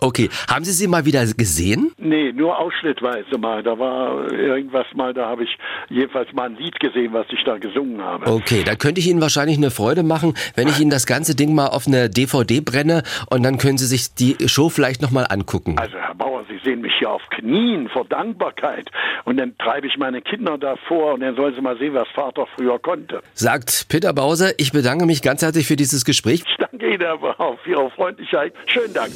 Okay, 0.00 0.28
haben 0.48 0.64
Sie 0.64 0.72
sie 0.72 0.88
mal 0.88 1.04
wieder 1.04 1.26
gesehen? 1.26 1.92
Nee, 1.98 2.32
nur 2.32 2.58
ausschnittweise 2.58 3.38
mal. 3.38 3.62
Da 3.62 3.78
war 3.78 4.32
irgendwas 4.32 4.86
mal, 4.94 5.12
da 5.12 5.26
habe 5.28 5.44
ich 5.44 5.50
jedenfalls 5.88 6.32
mal 6.32 6.48
ein 6.48 6.56
Lied 6.56 6.78
gesehen, 6.80 7.12
was 7.12 7.26
ich 7.30 7.42
da 7.44 7.58
gesungen 7.58 8.00
habe. 8.00 8.26
Okay, 8.30 8.62
da 8.64 8.76
könnte 8.76 9.00
ich 9.00 9.08
Ihnen 9.08 9.20
wahrscheinlich 9.20 9.58
eine 9.58 9.70
Freude 9.70 10.02
machen, 10.02 10.34
wenn 10.54 10.68
ich 10.68 10.80
Ihnen 10.80 10.90
das 10.90 11.06
ganze 11.06 11.34
Ding 11.34 11.54
mal 11.54 11.68
auf 11.68 11.86
eine 11.86 12.08
DVD 12.08 12.60
brenne 12.60 13.02
und 13.30 13.42
dann 13.42 13.58
können 13.58 13.78
Sie 13.78 13.86
sich 13.86 14.14
die 14.14 14.36
Show 14.46 14.68
vielleicht 14.68 15.02
nochmal 15.02 15.26
angucken. 15.28 15.76
Also 15.78 15.96
Herr 15.96 16.14
Bauer, 16.14 16.44
Sie 16.48 16.58
sehen 16.64 16.80
mich 16.80 16.92
hier 16.98 17.10
auf 17.10 17.22
Knien 17.30 17.88
vor 17.88 18.04
Dankbarkeit. 18.04 18.90
Und 19.24 19.36
dann 19.38 19.56
treibe 19.58 19.86
ich 19.86 19.96
meine 19.98 20.22
Kinder 20.22 20.58
davor 20.58 21.14
und 21.14 21.20
dann 21.20 21.36
sollen 21.36 21.54
sie 21.54 21.60
mal 21.60 21.76
sehen, 21.78 21.94
was 21.94 22.08
Vater 22.14 22.46
früher 22.56 22.78
konnte. 22.78 23.22
Sagt 23.34 23.86
Peter 23.88 24.12
Bause, 24.12 24.54
ich 24.56 24.72
bedanke 24.72 25.06
mich 25.06 25.22
ganz 25.22 25.42
herzlich 25.42 25.66
für 25.66 25.76
dieses 25.76 26.04
Gespräch. 26.04 26.42
Ich 26.46 26.56
Ihnen, 26.90 27.20
Bauer, 27.20 27.56
für 27.62 27.70
Ihre 27.70 27.90
Freundlichkeit. 27.90 28.52
Schönen 28.66 28.94
Dank. 28.94 29.12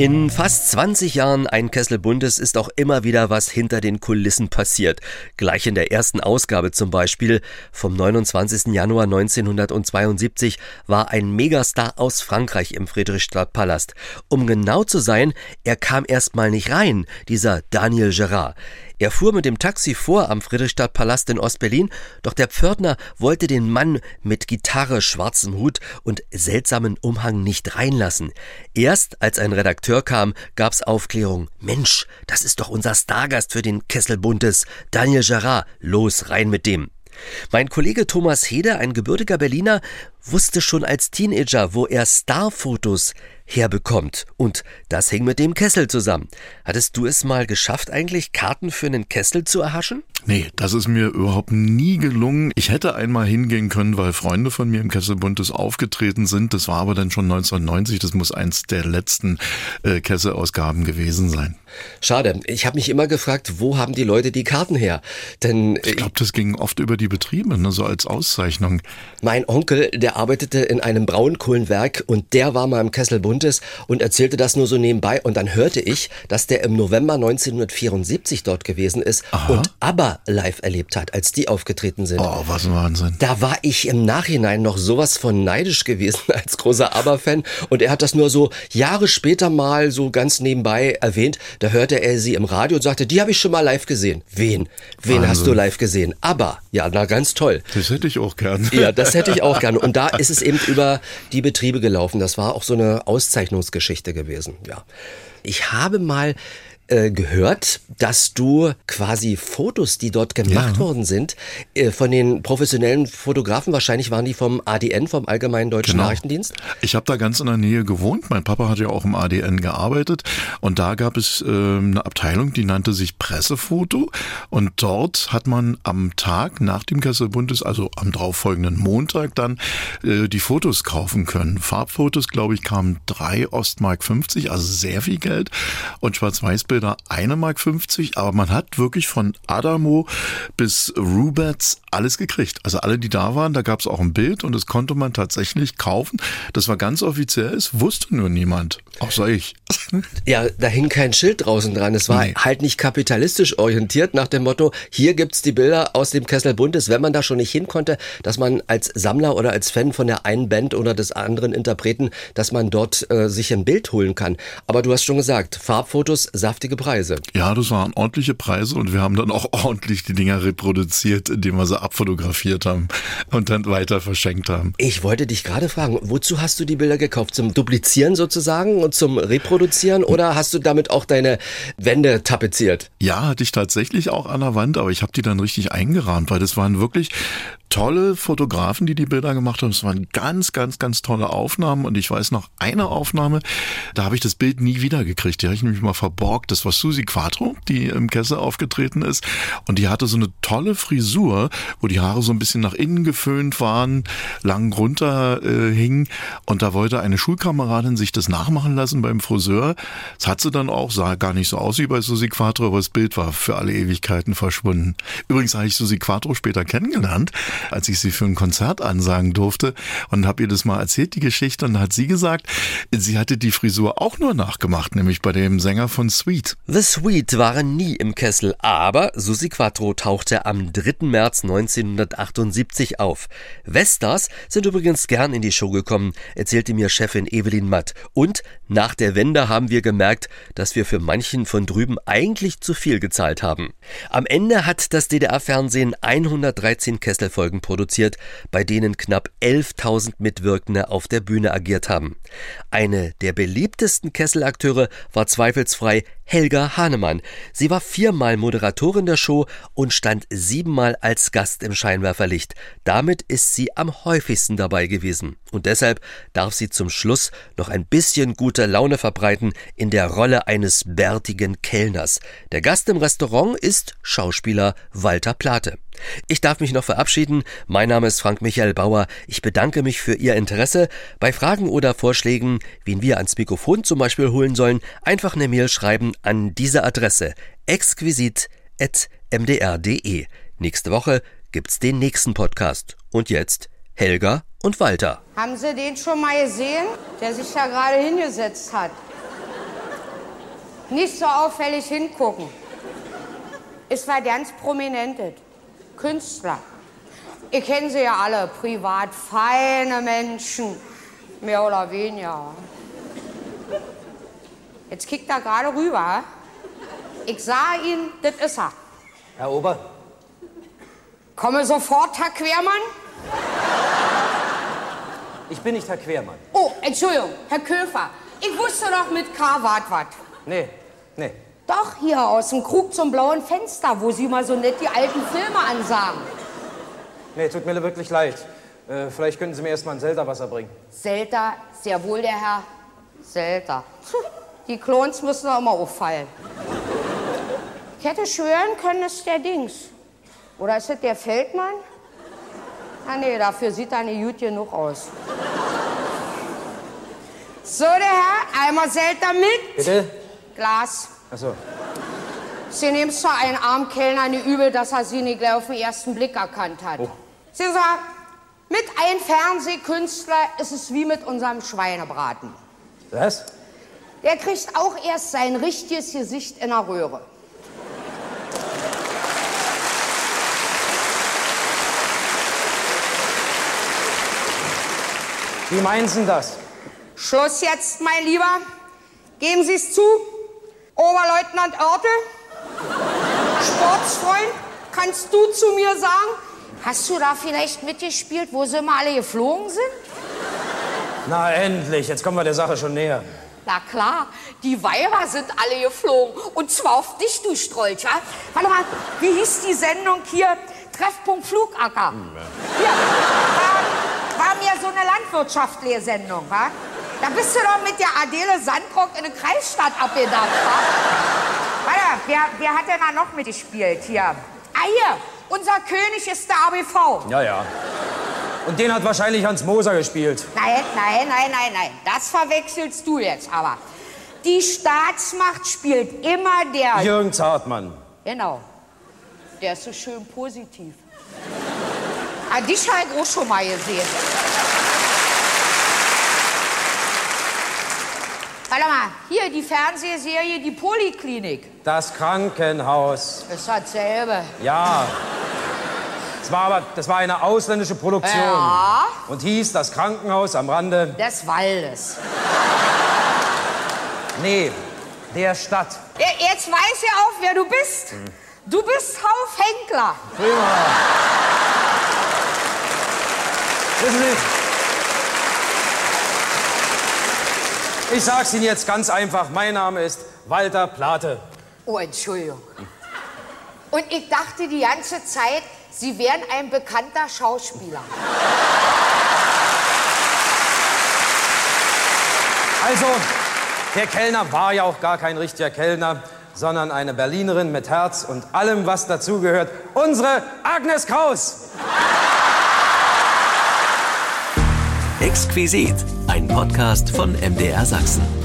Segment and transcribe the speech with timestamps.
[0.00, 4.48] In fast 20 Jahren ein Kessel Bundes ist auch immer wieder was hinter den Kulissen
[4.48, 5.00] passiert.
[5.36, 8.72] Gleich in der ersten Ausgabe zum Beispiel vom 29.
[8.72, 13.92] Januar 1972 war ein Megastar aus Frankreich im Friedrichstadtpalast.
[14.28, 18.56] Um genau zu sein, er kam erst mal nicht rein, dieser Daniel Gerard.
[19.00, 21.88] Er fuhr mit dem Taxi vor am Friedrichstadtpalast in Ostberlin,
[22.22, 28.30] doch der Pförtner wollte den Mann mit Gitarre, schwarzem Hut und seltsamen Umhang nicht reinlassen.
[28.74, 31.48] Erst als ein Redakteur kam, gab's Aufklärung.
[31.60, 35.66] Mensch, das ist doch unser Stargast für den Kessel Buntes, Daniel Gerard.
[35.78, 36.90] Los, rein mit dem.
[37.52, 39.80] Mein Kollege Thomas Hede, ein gebürtiger Berliner,
[40.22, 43.14] wusste schon als Teenager, wo er Starfotos
[43.54, 44.26] herbekommt.
[44.36, 46.28] Und das hing mit dem Kessel zusammen.
[46.64, 50.02] Hattest du es mal geschafft, eigentlich Karten für einen Kessel zu erhaschen?
[50.26, 52.52] Nee, das ist mir überhaupt nie gelungen.
[52.54, 56.54] Ich hätte einmal hingehen können, weil Freunde von mir im Kessel Buntes aufgetreten sind.
[56.54, 57.98] Das war aber dann schon 1990.
[57.98, 59.38] Das muss eins der letzten
[59.82, 61.56] äh, Kesselausgaben gewesen sein.
[62.00, 62.40] Schade.
[62.46, 65.02] Ich habe mich immer gefragt, wo haben die Leute die Karten her?
[65.42, 68.82] Denn ich glaube, das ging oft über die Betriebe, ne, so als Auszeichnung.
[69.22, 74.02] Mein Onkel, der arbeitete in einem Braunkohlenwerk und der war mal im Kessel Buntes und
[74.02, 78.64] erzählte das nur so nebenbei und dann hörte ich, dass der im November 1974 dort
[78.64, 79.52] gewesen ist Aha.
[79.52, 79.70] und
[80.26, 82.20] Live erlebt hat, als die aufgetreten sind.
[82.20, 83.14] Oh, was ein Wahnsinn.
[83.18, 87.90] Da war ich im Nachhinein noch sowas von neidisch gewesen als großer ABBA-Fan und er
[87.90, 91.38] hat das nur so Jahre später mal so ganz nebenbei erwähnt.
[91.60, 94.22] Da hörte er sie im Radio und sagte, die habe ich schon mal live gesehen.
[94.34, 94.68] Wen?
[95.02, 95.28] Wen Wahnsinn.
[95.28, 96.14] hast du live gesehen?
[96.20, 96.58] ABBA.
[96.72, 97.62] Ja, na ganz toll.
[97.74, 98.68] Das hätte ich auch gern.
[98.72, 99.78] Ja, das hätte ich auch gerne.
[99.78, 101.00] Und da ist es eben über
[101.32, 102.20] die Betriebe gelaufen.
[102.20, 104.56] Das war auch so eine Auszeichnungsgeschichte gewesen.
[104.66, 104.84] Ja.
[105.42, 106.34] Ich habe mal
[106.90, 110.78] äh, gehört, dass du quasi Fotos, die dort gemacht Ja.
[110.78, 111.36] worden sind,
[111.74, 116.04] äh, von den professionellen Fotografen, wahrscheinlich waren die vom ADN, vom Allgemeinen Deutschen Genau.
[116.04, 116.52] Nachrichtendienst.
[116.80, 118.28] Ich habe da ganz in der Nähe gewohnt.
[118.30, 120.22] Mein Papa hat ja auch im ADN gearbeitet
[120.60, 124.10] und da gab es ähm, eine Abteilung, die nannte sich Pressefoto
[124.50, 129.58] und dort hat man am Tag nach dem Kesselbundes, also am darauffolgenden Montag dann
[130.02, 131.58] äh, die Fotos kaufen können.
[131.58, 135.50] Farbfotos, glaube ich, kamen drei Ostmark 50, also sehr viel Geld
[136.00, 136.16] und
[136.80, 140.06] Schwarz-Weiß-Bilder eine Mark 50, aber man hat wirklich von Adamo
[140.56, 142.58] bis Rubets alles gekriegt.
[142.62, 145.12] Also alle, die da waren, da gab es auch ein Bild und das konnte man
[145.12, 146.18] tatsächlich kaufen.
[146.52, 148.78] Das war ganz offiziell, es wusste nur niemand.
[149.00, 149.54] Außer ich.
[150.26, 151.94] Ja, da hing kein Schild draußen dran.
[151.94, 152.34] Es war Nee.
[152.36, 156.88] halt nicht kapitalistisch orientiert nach dem Motto, hier gibt's die Bilder aus dem Kessel Bundes,
[156.88, 160.06] wenn man da schon nicht hin konnte, dass man als Sammler oder als Fan von
[160.06, 164.14] der einen Band oder des anderen Interpreten, dass man dort äh, sich ein Bild holen
[164.14, 164.36] kann.
[164.66, 167.16] Aber du hast schon gesagt, Farbfotos, saftige Preise.
[167.34, 171.56] Ja, das waren ordentliche Preise und wir haben dann auch ordentlich die Dinger reproduziert, indem
[171.56, 172.88] wir sie abfotografiert haben
[173.30, 174.74] und dann weiter verschenkt haben.
[174.78, 177.34] Ich wollte dich gerade fragen, wozu hast du die Bilder gekauft?
[177.34, 181.38] Zum Duplizieren sozusagen und zum Reproduzieren oder hast du damit auch deine
[181.76, 182.90] Wände tapeziert?
[183.00, 186.30] Ja, hatte ich tatsächlich auch an der Wand, aber ich habe die dann richtig eingerahmt,
[186.30, 187.10] weil das waren wirklich
[187.70, 189.70] tolle Fotografen, die die Bilder gemacht haben.
[189.70, 193.40] Es waren ganz, ganz, ganz tolle Aufnahmen und ich weiß noch eine Aufnahme,
[193.94, 195.40] da habe ich das Bild nie wieder gekriegt.
[195.40, 196.50] Die habe ich nämlich mal verborgt.
[196.50, 199.24] Das war Susi Quattro, die im Kessel aufgetreten ist
[199.66, 201.48] und die hatte so eine tolle Frisur,
[201.80, 204.04] wo die Haare so ein bisschen nach innen geföhnt waren,
[204.42, 206.08] lang runter äh, hingen
[206.46, 209.76] und da wollte eine Schulkameradin sich das nachmachen lassen beim Friseur.
[210.18, 212.78] Das hat sie dann auch, sah gar nicht so aus wie bei Susi Quattro, aber
[212.78, 214.96] das Bild war für alle Ewigkeiten verschwunden.
[215.28, 217.30] Übrigens habe ich Susi Quattro später kennengelernt,
[217.70, 219.74] als ich sie für ein Konzert ansagen durfte
[220.10, 222.46] und habe ihr das mal erzählt, die Geschichte, und hat sie gesagt,
[222.90, 226.56] sie hatte die Frisur auch nur nachgemacht, nämlich bei dem Sänger von Sweet.
[226.66, 231.06] The Sweet waren nie im Kessel, aber Susi Quattro tauchte am 3.
[231.06, 233.28] März 1978 auf.
[233.64, 237.94] Weststars sind übrigens gern in die Show gekommen, erzählte mir Chefin Evelyn Matt.
[238.12, 242.72] Und nach der Wende haben wir gemerkt, dass wir für manchen von drüben eigentlich zu
[242.72, 243.72] viel gezahlt haben.
[244.10, 248.16] Am Ende hat das DDR-Fernsehen 113 Kesselfolgen produziert,
[248.52, 252.16] bei denen knapp 11.000 Mitwirkende auf der Bühne agiert haben.
[252.70, 257.22] Eine der beliebtesten Kesselakteure war zweifelsfrei Helga Hahnemann.
[257.52, 262.54] Sie war viermal Moderatorin der Show und stand siebenmal als Gast im Scheinwerferlicht.
[262.84, 265.38] Damit ist sie am häufigsten dabei gewesen.
[265.50, 266.00] Und deshalb
[266.32, 271.60] darf sie zum Schluss noch ein bisschen gute Laune verbreiten in der Rolle eines bärtigen
[271.62, 272.20] Kellners.
[272.52, 275.78] Der Gast im Restaurant ist Schauspieler Walter Plate.
[276.28, 277.42] Ich darf mich noch verabschieden.
[277.66, 279.06] Mein Name ist Frank Michael Bauer.
[279.26, 280.88] Ich bedanke mich für Ihr Interesse.
[281.18, 285.68] Bei Fragen oder Vorschlägen, wen wir ans Mikrofon zum Beispiel holen sollen, einfach eine Mail
[285.68, 287.34] schreiben an diese Adresse
[287.66, 290.26] exquisit.mdr.de.
[290.58, 292.96] Nächste Woche gibt's den nächsten Podcast.
[293.12, 295.22] Und jetzt Helga und Walter.
[295.36, 296.86] Haben Sie den schon mal gesehen,
[297.20, 298.90] der sich da gerade hingesetzt hat?
[300.90, 302.48] Nicht so auffällig hingucken.
[303.88, 305.34] Ist war ganz prominentes.
[305.96, 306.58] Künstler.
[307.52, 310.76] Ihr kennt sie ja alle, privat feine Menschen,
[311.40, 312.54] mehr oder weniger.
[314.90, 316.24] Jetzt kickt er gerade rüber.
[317.26, 318.72] Ich sah ihn, das ist er.
[319.38, 319.78] Herr Ober,
[321.40, 322.82] Komme sofort, Herr Quermann.
[325.48, 326.34] ich bin nicht Herr Quermann.
[326.52, 328.10] Oh, Entschuldigung, Herr Köfer.
[328.42, 329.42] Ich wusste doch mit K.
[329.62, 330.08] wart wat.
[330.44, 330.68] Nee,
[331.16, 331.32] nee.
[331.66, 335.22] Doch, hier aus dem Krug zum blauen Fenster, wo Sie mal so nett die alten
[335.28, 336.20] Filme ansagen.
[337.36, 338.36] Nee, tut mir wirklich leid.
[338.86, 340.68] Äh, vielleicht könnten Sie mir erst mal ein Selterwasser bringen.
[340.90, 342.62] Selter, sehr wohl der Herr.
[343.22, 343.84] Selter.
[344.70, 346.28] Die Klons müssen doch immer auffallen.
[347.98, 349.72] Ich hätte schwören können, es ist der Dings.
[350.60, 351.74] Oder ist es der Feldmann?
[353.08, 355.08] Ah nee, dafür sieht er nicht gut genug aus.
[357.64, 359.76] So, der Herr, einmal Selter mit.
[359.76, 360.08] Bitte?
[360.54, 361.08] Glas.
[361.32, 361.52] Achso.
[362.70, 365.78] Sie nehmen zwar einen armen Kellner nicht übel, dass er Sie nicht gleich auf den
[365.78, 367.00] ersten Blick erkannt hat.
[367.00, 367.08] Oh.
[367.50, 368.02] Sie sagen,
[368.68, 372.54] mit einem Fernsehkünstler ist es wie mit unserem Schweinebraten.
[373.10, 373.46] Was?
[374.22, 377.20] Der kriegt auch erst sein richtiges Gesicht in der Röhre.
[385.70, 386.56] Wie meinen Sie das?
[387.14, 388.58] Schluss jetzt, mein Lieber.
[389.38, 390.02] Geben Sie es zu,
[390.96, 392.10] Oberleutnant Oertel.
[393.62, 394.52] Sportsfreund,
[394.92, 396.30] kannst du zu mir sagen,
[396.84, 399.80] hast du da vielleicht mitgespielt, wo sie immer alle geflogen sind?
[401.28, 403.22] Na endlich, jetzt kommen wir der Sache schon näher.
[403.70, 404.26] Na klar,
[404.64, 406.42] die Weiber sind alle geflogen.
[406.54, 408.20] Und zwar auf dich, du Strolch, wa?
[408.52, 408.84] Warte mal,
[409.20, 410.56] wie hieß die Sendung hier?
[410.90, 412.12] Treffpunkt Flugacker.
[412.78, 416.68] Hier, war, war mir so eine landwirtschaftliche Sendung, wa?
[417.20, 420.78] Da bist du doch mit der Adele Sandrock in eine Kreisstadt abgedacht, wa?
[421.84, 424.34] Warte, wer, wer hat denn da noch mitgespielt hier?
[424.74, 425.16] Ah, hier,
[425.48, 427.30] unser König ist der ABV.
[427.30, 427.64] Ja, ja.
[428.70, 430.46] Und den hat wahrscheinlich Hans Moser gespielt.
[430.54, 431.90] Nein, nein, nein, nein, nein.
[432.04, 433.76] Das verwechselst du jetzt aber.
[434.44, 437.02] Die Staatsmacht spielt immer der.
[437.02, 437.92] Jürgen Zartmann.
[438.24, 438.60] Genau.
[439.60, 440.94] Der ist so schön positiv.
[442.48, 444.06] Ah, dich habe ich auch schon mal gesehen.
[448.68, 451.82] Warte mal, hier die Fernsehserie Die Poliklinik.
[451.82, 453.46] Das Krankenhaus.
[453.52, 454.44] Ist dasselbe.
[454.62, 455.08] Ja.
[456.50, 458.36] Das war aber das war eine ausländische Produktion.
[458.36, 459.06] Ja.
[459.28, 461.14] Und hieß das Krankenhaus am Rande.
[461.16, 462.16] Des Waldes.
[464.42, 464.72] Nee,
[465.32, 465.96] der Stadt.
[466.18, 468.14] Jetzt weiß ja auch, wer du bist.
[468.66, 470.16] Du bist Hauf Henkler.
[470.36, 470.86] Prima.
[474.00, 474.20] Wissen
[478.10, 479.50] Sie, ich sag's Ihnen jetzt ganz einfach.
[479.50, 481.38] Mein Name ist Walter Plate.
[481.86, 482.60] Oh, Entschuldigung.
[483.92, 485.62] Und ich dachte die ganze Zeit,
[486.00, 488.00] Sie wären ein bekannter Schauspieler.
[492.86, 493.04] Also,
[493.94, 496.22] der Kellner war ja auch gar kein richtiger Kellner,
[496.54, 499.70] sondern eine Berlinerin mit Herz und allem, was dazugehört.
[499.92, 501.68] Unsere Agnes Kraus.
[505.20, 505.96] Exquisit,
[506.28, 508.39] ein Podcast von MDR Sachsen.